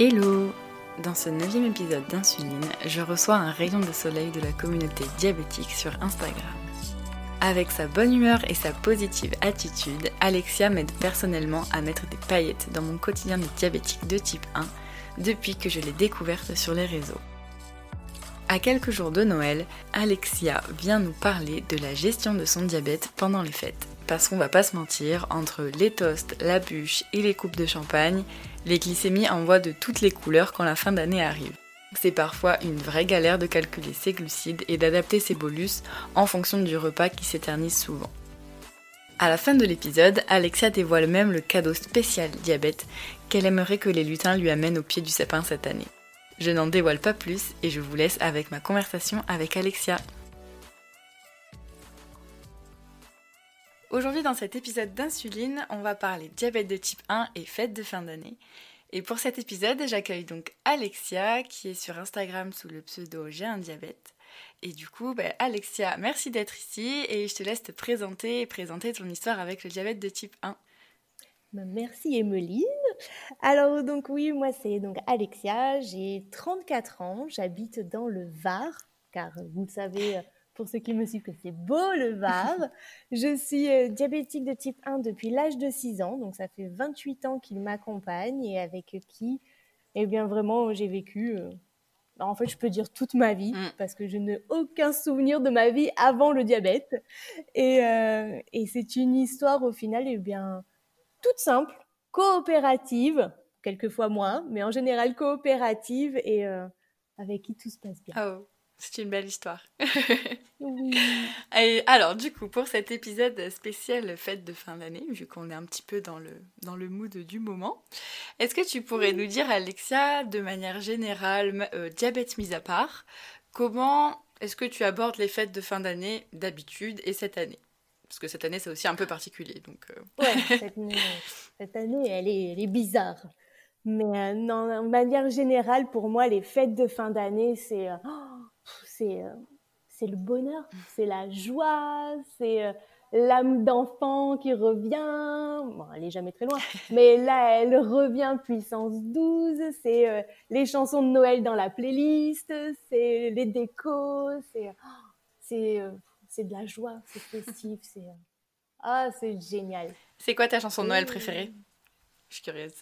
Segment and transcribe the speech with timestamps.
[0.00, 0.52] Hello
[1.02, 5.72] Dans ce neuvième épisode d'Insuline, je reçois un rayon de soleil de la communauté diabétique
[5.72, 6.54] sur Instagram.
[7.40, 12.68] Avec sa bonne humeur et sa positive attitude, Alexia m'aide personnellement à mettre des paillettes
[12.72, 14.68] dans mon quotidien de diabétique de type 1
[15.20, 17.20] depuis que je l'ai découverte sur les réseaux.
[18.48, 23.10] À quelques jours de Noël, Alexia vient nous parler de la gestion de son diabète
[23.16, 23.87] pendant les fêtes.
[24.08, 27.66] Parce qu'on va pas se mentir, entre les toasts, la bûche et les coupes de
[27.66, 28.24] champagne,
[28.64, 31.52] les glycémies envoient de toutes les couleurs quand la fin d'année arrive.
[31.94, 35.82] C'est parfois une vraie galère de calculer ses glucides et d'adapter ses bolus
[36.14, 38.10] en fonction du repas qui s'éternise souvent.
[39.18, 42.86] À la fin de l'épisode, Alexia dévoile même le cadeau spécial diabète
[43.28, 45.86] qu'elle aimerait que les lutins lui amènent au pied du sapin cette année.
[46.38, 49.98] Je n'en dévoile pas plus et je vous laisse avec ma conversation avec Alexia.
[53.90, 57.82] Aujourd'hui dans cet épisode d'insuline, on va parler diabète de type 1 et fête de
[57.82, 58.36] fin d'année.
[58.92, 63.46] Et pour cet épisode, j'accueille donc Alexia qui est sur Instagram sous le pseudo J'ai
[63.46, 64.14] un diabète.
[64.60, 68.46] Et du coup, bah, Alexia, merci d'être ici et je te laisse te présenter et
[68.46, 70.54] présenter ton histoire avec le diabète de type 1.
[71.54, 72.64] Bah, merci Emeline.
[73.40, 78.70] Alors donc oui, moi c'est donc Alexia, j'ai 34 ans, j'habite dans le Var,
[79.12, 80.20] car vous le savez,
[80.58, 82.56] pour ceux qui me suivent, que c'est beau le Var.
[83.12, 86.66] Je suis euh, diabétique de type 1 depuis l'âge de 6 ans, donc ça fait
[86.66, 89.40] 28 ans qu'il m'accompagne et avec qui,
[89.94, 91.48] eh bien vraiment, j'ai vécu, euh,
[92.18, 93.70] en fait, je peux dire toute ma vie, mm.
[93.78, 97.04] parce que je n'ai aucun souvenir de ma vie avant le diabète.
[97.54, 100.64] Et, euh, et c'est une histoire au final, eh bien,
[101.22, 101.72] toute simple,
[102.10, 103.30] coopérative,
[103.62, 106.44] quelquefois moins, mais en général coopérative et
[107.16, 108.14] avec qui tout se passe bien.
[108.18, 108.48] Oh,
[108.78, 109.62] c'est une belle histoire.
[110.60, 110.96] oui.
[111.58, 115.54] Et alors, du coup, pour cet épisode spécial fête de fin d'année, vu qu'on est
[115.54, 116.30] un petit peu dans le,
[116.62, 117.82] dans le mood du moment,
[118.38, 123.04] est-ce que tu pourrais nous dire, Alexia, de manière générale, euh, diabète mis à part,
[123.52, 127.58] comment est-ce que tu abordes les fêtes de fin d'année d'habitude et cette année?
[128.08, 129.60] Parce que cette année, c'est aussi un peu particulier.
[129.66, 130.22] Donc, euh.
[130.22, 130.58] Ouais,
[131.58, 133.18] cette année, elle, est, elle est bizarre.
[133.84, 137.96] Mais euh, non, de manière générale, pour moi, les fêtes de fin d'année, c'est euh,
[138.98, 139.22] c'est
[139.88, 142.72] c'est le bonheur, c'est la joie, c'est
[143.12, 145.64] l'âme d'enfant qui revient.
[145.76, 146.58] Bon, elle est jamais très loin,
[146.90, 149.58] mais là, elle revient puissance 12.
[149.82, 152.52] C'est les chansons de Noël dans la playlist,
[152.88, 154.70] c'est les décos, c'est
[155.40, 155.82] c'est
[156.28, 158.12] c'est de la joie, c'est festif, c'est euh,
[158.80, 159.92] ah, c'est génial.
[160.18, 161.52] C'est quoi ta chanson de Noël préférée?
[162.28, 162.74] Je suis curieuse.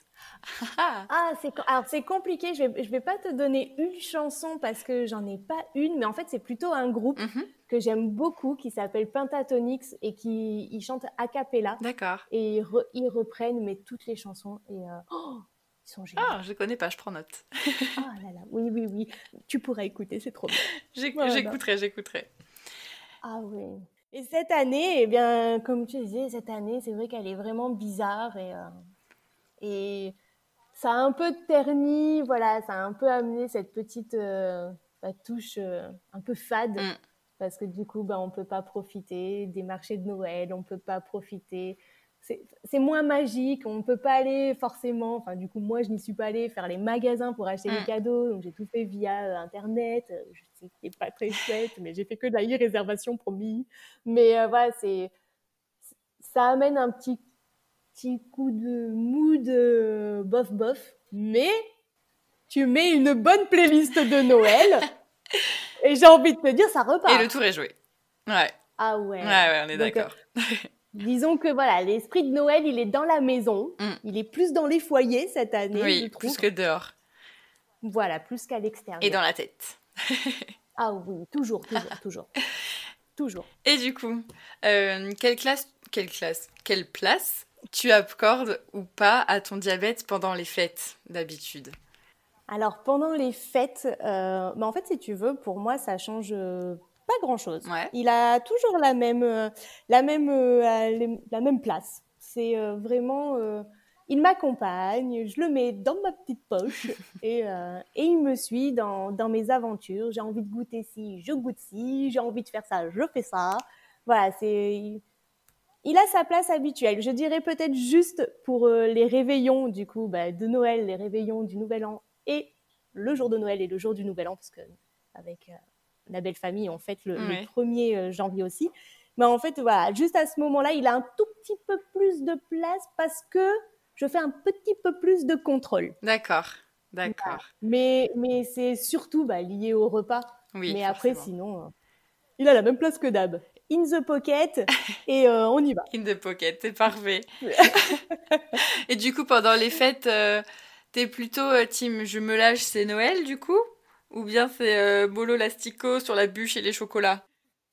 [0.78, 2.54] ah, c'est alors c'est compliqué.
[2.54, 5.98] Je vais je vais pas te donner une chanson parce que j'en ai pas une,
[5.98, 7.44] mais en fait c'est plutôt un groupe mhm.
[7.68, 11.78] que j'aime beaucoup qui s'appelle Pentatonix et qui ils chantent a cappella.
[11.80, 12.26] D'accord.
[12.32, 12.60] Et
[12.92, 15.38] ils, reprennent mais toutes les chansons et euh, oh,
[15.84, 16.26] ils sont géniaux.
[16.28, 17.46] Ah, je connais pas, je prends note.
[17.98, 19.08] ah là là, oui oui oui,
[19.46, 20.56] tu pourrais écouter, c'est trop bien.
[20.94, 22.30] J'écouterai, j'écouterai.
[23.22, 23.80] Ah oui.
[24.12, 27.70] Et cette année, eh bien, comme tu disais, cette année, c'est vrai qu'elle est vraiment
[27.70, 28.68] bizarre et, euh,
[29.60, 30.14] et
[30.74, 34.70] ça a un peu terni, voilà, ça a un peu amené cette petite euh,
[35.02, 36.76] bah, touche euh, un peu fade.
[36.76, 36.94] Mm.
[37.38, 40.58] Parce que du coup, bah, on ne peut pas profiter des marchés de Noël, on
[40.58, 41.78] ne peut pas profiter
[42.64, 46.00] c'est moins magique, on ne peut pas aller forcément, enfin du coup moi je n'y
[46.00, 47.86] suis pas allée faire les magasins pour acheter les mm.
[47.86, 52.04] cadeaux, donc j'ai tout fait via euh, internet, je sais pas très chouette, mais j'ai
[52.04, 53.66] fait que de la e-réservation promis,
[54.04, 55.10] mais euh, voilà, c'est
[56.20, 57.18] ça amène un petit
[57.96, 60.78] petit coup de mood euh, bof bof,
[61.12, 61.50] mais
[62.48, 64.80] tu mets une bonne playlist de Noël
[65.84, 67.14] et j'ai envie de te dire ça repart.
[67.14, 67.74] Et le tour est joué.
[68.28, 68.50] Ouais.
[68.76, 69.20] Ah ouais.
[69.20, 70.14] Ouais, ouais on est d'accord.
[70.92, 73.74] Disons que voilà, l'esprit de Noël, il est dans la maison.
[73.80, 73.92] Mm.
[74.04, 75.82] Il est plus dans les foyers cette année.
[75.82, 76.92] Oui, plus que dehors.
[77.82, 79.02] Voilà, plus qu'à l'extérieur.
[79.02, 79.78] Et dans la tête.
[80.76, 82.28] ah oui, toujours, toujours, toujours.
[83.16, 83.46] Toujours.
[83.64, 84.22] Et du coup,
[84.66, 90.34] euh, quelle classe, quelle classe, quelle place tu accordes ou pas à ton diabète pendant
[90.34, 91.70] les fêtes d'habitude?
[92.48, 96.30] Alors pendant les fêtes, euh, bah, en fait, si tu veux, pour moi, ça change
[96.32, 96.76] euh,
[97.06, 97.62] pas grand-chose.
[97.92, 99.50] Il a toujours la même, euh,
[99.88, 102.02] la même, euh, la même place.
[102.18, 103.38] C'est vraiment,
[104.08, 106.90] il m'accompagne, je le mets dans ma petite poche
[107.22, 110.10] et, et il me suit dans, dans mes aventures.
[110.10, 112.10] J'ai envie de goûter ci, je goûte ci.
[112.10, 113.56] J'ai envie de faire ça, je fais ça.
[114.04, 115.00] Voilà, c'est
[115.86, 117.00] il a sa place habituelle.
[117.00, 121.56] Je dirais peut-être juste pour les réveillons du coup bah, de Noël, les réveillons du
[121.56, 122.52] Nouvel An et
[122.92, 124.60] le jour de Noël et le jour du Nouvel An, parce que
[125.14, 125.50] avec
[126.08, 128.70] la belle famille, en fait, le, 1er euh, janvier aussi.
[129.16, 132.22] Mais en fait, voilà, juste à ce moment-là, il a un tout petit peu plus
[132.22, 133.48] de place parce que
[133.94, 135.94] je fais un petit peu plus de contrôle.
[136.02, 136.48] D'accord.
[136.92, 137.44] D'accord.
[137.62, 140.20] Mais, mais c'est surtout bah, lié au repas.
[140.54, 141.68] Oui, mais après, sinon, euh,
[142.38, 143.40] il a la même place que Dab.
[143.70, 144.60] In the pocket
[145.08, 145.84] et euh, on y va.
[145.94, 147.22] In the pocket, c'est parfait.
[148.88, 150.42] Et du coup, pendant les fêtes, euh,
[150.92, 153.58] t'es plutôt euh, team je me lâche, c'est Noël du coup?
[154.10, 157.24] Ou bien c'est euh, bolo lastico sur la bûche et les chocolats?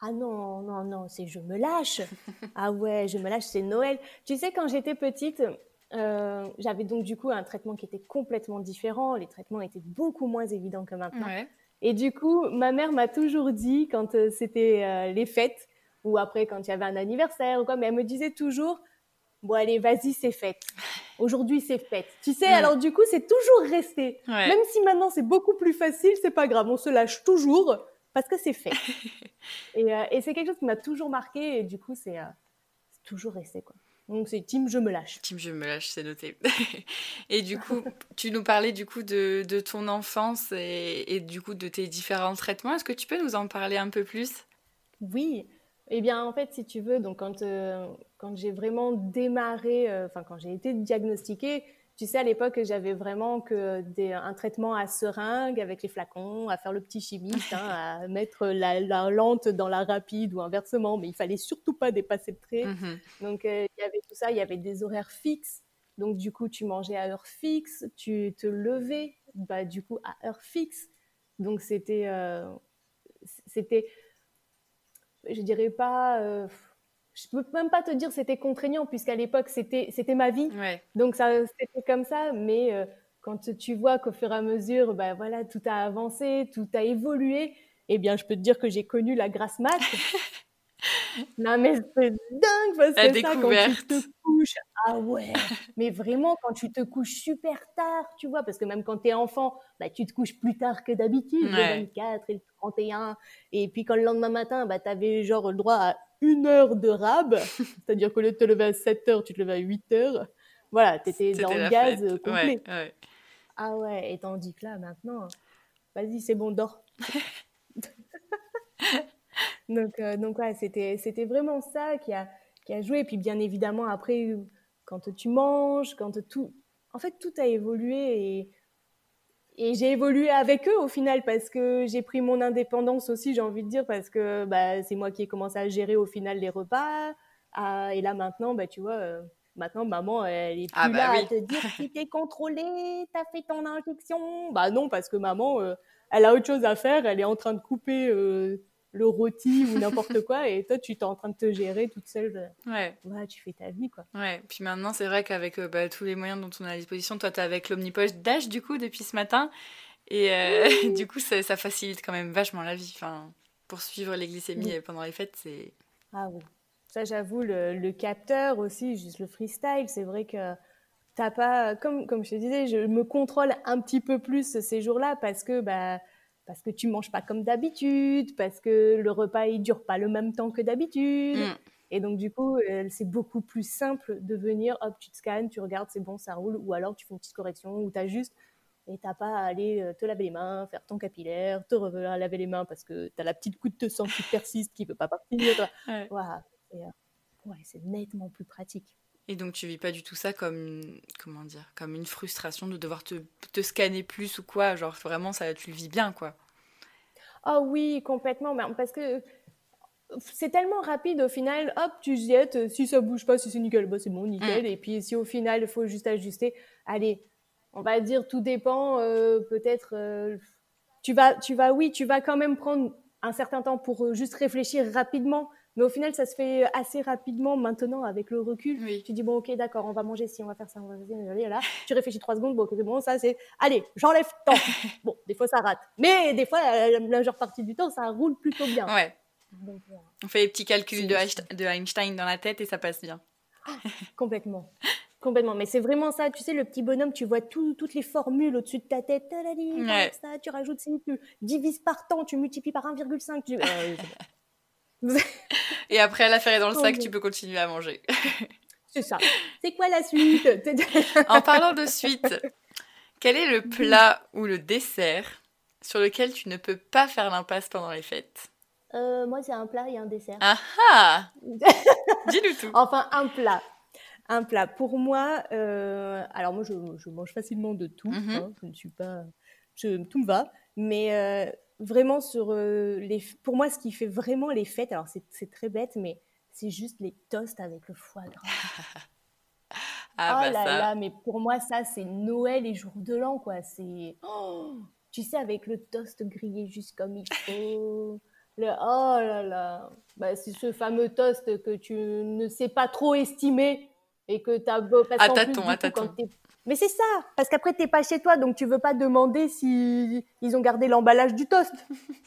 [0.02, 2.02] Ah non, non, non, c'est je me lâche.
[2.56, 4.00] Ah ouais, je me lâche, c'est Noël.
[4.26, 5.42] Tu sais, quand j'étais petite,
[5.94, 9.16] euh, j'avais donc du coup un traitement qui était complètement différent.
[9.16, 11.28] Les traitements étaient beaucoup moins évidents que maintenant.
[11.28, 11.48] Ouais.
[11.82, 15.68] Et du coup, ma mère m'a toujours dit, quand euh, c'était euh, les fêtes,
[16.04, 18.80] ou après quand il y avait un anniversaire ou quoi, mais elle me disait toujours,
[19.42, 20.62] bon allez, vas-y, c'est fête.
[21.20, 22.08] Aujourd'hui, c'est fête.
[22.24, 24.22] Tu sais, alors du coup, c'est toujours resté.
[24.28, 24.48] Ouais.
[24.48, 27.78] Même si maintenant c'est beaucoup plus facile, c'est pas grave, on se lâche toujours
[28.14, 28.74] parce que c'est fait.
[29.76, 32.26] et euh, et c'est quelque chose qui m'a toujours marqué et du coup, c'est euh,
[33.04, 33.76] toujours resté quoi.
[34.10, 35.22] Donc c'est team, je me lâche.
[35.22, 36.38] Team je me lâche, c'est noté.
[37.30, 37.84] et du coup,
[38.18, 41.88] tu nous parlais du coup de, de ton enfance et, et du coup de tes
[41.88, 42.76] différents traitements.
[42.76, 44.46] Est-ce que tu peux nous en parler un peu plus?
[45.00, 45.48] Oui.
[45.90, 47.88] Eh bien, en fait, si tu veux, donc quand, euh,
[48.18, 51.64] quand j'ai vraiment démarré, euh, enfin quand j'ai été diagnostiquée,
[51.98, 56.50] tu sais, à l'époque, j'avais vraiment que des, un traitement à seringue avec les flacons,
[56.50, 57.68] à faire le petit chimiste, hein,
[58.04, 61.92] à mettre la, la lente dans la rapide ou inversement, mais il fallait surtout pas
[61.92, 62.66] dépasser le trait.
[62.66, 63.00] Mhm.
[63.20, 65.62] Donc, euh, il y avait tout ça, il y avait des horaires fixes.
[66.00, 70.28] Donc, du coup, tu mangeais à heure fixe, tu te levais, bah, du coup, à
[70.28, 70.88] heure fixe.
[71.38, 72.08] Donc, c'était,
[73.46, 73.86] c'était,
[75.30, 76.48] je dirais pas, euh,
[77.14, 80.50] je peux même pas te dire c'était contraignant, puisqu'à l'époque, c'était, c'était ma vie.
[80.58, 80.82] Ouais.
[80.96, 82.86] Donc, ça, c'était comme ça, mais euh,
[83.22, 86.84] quand tu vois qu'au fur et à mesure, bah, voilà, tout a avancé, tout a
[86.84, 87.56] évolué,
[87.90, 89.80] eh bien, je peux te dire que j'ai connu la grasse mat.
[91.38, 93.88] Non, mais c'est dingue parce La que ça, quand tu découverte.
[93.88, 94.56] te couches,
[94.86, 95.34] ah ouais,
[95.78, 99.14] mais vraiment, quand tu te couches super tard, tu vois, parce que même quand t'es
[99.14, 101.56] enfant, bah, tu te couches plus tard que d'habitude, Ouais.
[101.56, 103.18] le 24 et le 31,
[103.52, 106.90] et puis quand le lendemain matin, bah, t'avais genre le droit à une heure de
[106.90, 107.36] rab,
[107.86, 110.28] c'est-à-dire qu'au lieu de te lever à 7 heures, tu te levais à 8 heures,
[110.72, 112.04] voilà, t'étais dans le gaz fête.
[112.04, 112.62] euh, complet.
[112.68, 112.96] Ouais, ouais.
[113.58, 115.28] Ah ouais, et tandis que là, maintenant,
[115.96, 116.84] vas-y, c'est bon, dors.
[119.70, 122.28] donc, euh, donc ouais, c'était, c'était vraiment ça qui a,
[122.66, 123.00] qui a joué.
[123.00, 124.36] Et puis, bien évidemment, après,
[124.86, 126.54] quand tu manges, quand tout.
[126.94, 128.52] En fait, tout a évolué et,
[129.58, 133.42] et j'ai évolué avec eux au final parce que j'ai pris mon indépendance aussi, j'ai
[133.42, 136.38] envie de dire, parce que bah, c'est moi qui ai commencé à gérer au final
[136.40, 137.14] les repas.
[137.54, 138.94] Ah, et là, maintenant, bah, tu vois.
[138.96, 139.22] euh,
[139.56, 141.20] Maintenant, maman, elle est plus Ah bah là oui.
[141.20, 142.64] à te dire si t'es contrôlé,
[143.14, 144.52] t'as fait ton injection.
[144.52, 145.76] Bah non, parce que maman, euh,
[146.10, 147.06] elle a autre chose à faire.
[147.06, 148.58] Elle est en train de couper euh,
[148.94, 152.08] le rôti ou n'importe quoi, et toi, tu es en train de te gérer toute
[152.08, 152.52] seule.
[152.66, 152.96] Ouais.
[153.04, 154.06] Voilà, tu fais ta vie, quoi.
[154.14, 156.78] Ouais, puis maintenant c'est vrai qu'avec euh, bah, tous les moyens dont on a à
[156.78, 159.50] disposition, toi t'es avec l'Omnipoche Dash du coup depuis ce matin,
[160.08, 162.94] et euh, du coup ça, ça facilite quand même vachement la vie.
[162.96, 163.34] Enfin,
[163.68, 164.76] pour suivre les glycémies Oui.
[164.76, 165.74] euh, pendant les fêtes, c'est.
[166.14, 166.42] Ah oui.
[166.88, 170.54] Ça, j'avoue, le, le capteur aussi, juste le freestyle, c'est vrai que
[171.16, 174.82] t'as pas, comme, comme je te disais, je me contrôle un petit peu plus ces
[174.82, 176.00] jours-là parce que, bah,
[176.46, 180.10] parce que tu manges pas comme d'habitude, parce que le repas, il dure pas le
[180.10, 181.38] même temps que d'habitude.
[181.38, 181.58] Mm.
[181.92, 185.50] Et donc, du coup, euh, c'est beaucoup plus simple de venir, hop, tu te scannes,
[185.50, 188.08] tu regardes, c'est bon, ça roule, ou alors tu fais une petite correction, ou t'as
[188.08, 188.34] juste,
[188.88, 192.12] et t'as pas à aller euh, te laver les mains, faire ton capillaire, te revenir
[192.12, 194.86] à laver les mains parce que t'as la petite goutte de sang qui persiste, qui
[194.86, 195.30] veut pas partir.
[195.88, 196.08] Ouais.
[196.74, 196.90] Euh,
[197.46, 198.98] ouais, c'est nettement plus pratique.
[199.28, 202.68] Et donc tu vis pas du tout ça comme une- comment dire, comme une frustration
[202.68, 203.16] de devoir te,
[203.54, 206.36] te scanner plus ou quoi, genre vraiment ça tu le vis bien quoi.
[207.44, 209.22] Ah oui, complètement, mais parce que
[210.20, 213.86] c'est tellement rapide au final, hop, tu jettes, si ça bouge pas, si c'est nickel,
[213.88, 214.66] bah c'est bon, nickel.
[214.66, 216.54] Et puis si au final, il faut juste ajuster,
[216.86, 217.24] allez,
[217.74, 220.38] on va dire tout dépend, euh, peut-être, euh,
[221.02, 224.14] tu vas, tu vas, oui, tu vas quand même prendre un certain temps pour euh,
[224.14, 228.80] juste réfléchir rapidement, mais au final, ça se fait assez rapidement maintenant avec le recul.
[228.84, 229.04] Oui.
[229.04, 230.96] Tu dis bon, ok, d'accord, on va manger ci, on va faire ça, on va
[230.98, 231.60] faire ça, là.
[231.88, 234.54] Tu réfléchis trois secondes, bon, ok, c'est bon, ça c'est, allez, j'enlève temps.
[235.04, 238.08] Bon, des fois ça rate, mais des fois, la la majeure partie du temps, ça
[238.10, 238.86] roule plutôt bien.
[238.94, 239.16] Ouais.
[239.52, 239.82] Donc.
[240.24, 243.02] On fait les petits calculs de, Einstein- de Einstein dans la tête et ça passe
[243.02, 243.20] bien.
[244.16, 244.72] Complètement.
[245.20, 245.56] Complètement.
[245.56, 246.30] Mais c'est vraiment ça.
[246.32, 249.30] Tu sais, le petit bonhomme, tu vois tout- toutes les formules au-dessus de ta tête.
[249.30, 249.80] Talali, Ouais.
[249.88, 253.44] t'enlèves ça, tu rajoutes tu divises par temps, tu multiplies par 1,5.
[253.46, 253.56] Tu...
[253.56, 253.96] Euh.
[255.90, 257.02] Et après l'affaire est dans le Oh sac, non.
[257.04, 258.02] tu peux continuer à manger.
[258.88, 259.18] c'est ça.
[259.64, 260.48] C'est quoi la suite?
[261.30, 262.34] En parlant de suite,
[263.20, 265.42] quel est le plat ou le dessert
[265.82, 268.50] sur lequel tu ne peux pas faire l'impasse pendant les fêtes?
[268.94, 270.38] Euh, Moi, c'est un plat et un dessert.
[270.40, 270.58] Ah
[270.94, 271.32] ah
[272.30, 272.72] Dis-nous tout.
[272.74, 273.62] Enfin, un plat.
[274.30, 274.68] un plat.
[274.68, 278.12] Pour moi, euh, alors moi, je, je, mange facilement de tout.
[278.12, 278.36] Mm-hmm.
[278.38, 279.24] hein, je ne suis pas,
[279.76, 280.52] je, tout me va.
[280.76, 285.08] Mais euh, vraiment sur euh, les, pour moi, ce qui fait vraiment les fêtes, alors
[285.08, 286.20] c'est très bête, mais
[286.52, 288.42] c'est juste les toasts avec le foie gras.
[290.18, 293.40] ah, oh bah là là, mais pour moi, ça, c'est Noël et jour de l'an,
[293.40, 293.62] quoi.
[293.64, 294.78] C'est, oh,
[295.12, 298.20] tu sais, avec le toast grillé juste comme il faut.
[298.56, 303.16] Le, oh là là, bah, c'est ce fameux toast que tu ne sais pas trop
[303.16, 303.90] estimer
[304.28, 306.14] et que tu as beau passer à tâtons, à tâtons.
[306.66, 307.04] Mais c'est ça,
[307.36, 310.88] parce qu'après t'es pas chez toi, donc tu veux pas demander si ils ont gardé
[310.88, 311.74] l'emballage du toast,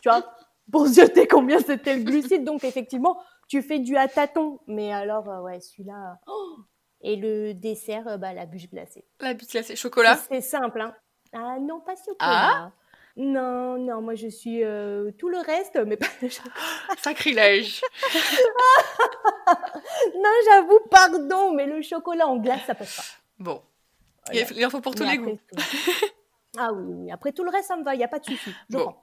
[0.02, 0.22] tu vois,
[0.70, 2.44] pour jeter combien c'était le glucide.
[2.44, 4.60] Donc effectivement, tu fais du à tâtons.
[4.66, 6.18] Mais alors, euh, ouais, celui-là.
[6.26, 6.58] Oh
[7.02, 9.04] et le dessert, euh, bah, la bûche glacée.
[9.20, 10.94] La bûche glacée, chocolat C'est simple, hein.
[11.32, 12.16] Ah non, pas chocolat.
[12.20, 12.72] Ah
[13.18, 16.54] non, non, moi je suis euh, tout le reste, mais pas le chocolat.
[16.98, 17.80] Sacrilège.
[20.14, 23.02] non, j'avoue, pardon, mais le chocolat en glace, ça passe pas.
[23.38, 23.62] Bon.
[24.32, 25.38] Il en faut pour tous les goûts.
[26.58, 28.24] ah oui, oui, après tout le reste, ça me va, il n'y a pas de
[28.24, 28.50] souci.
[28.70, 28.94] Je bon.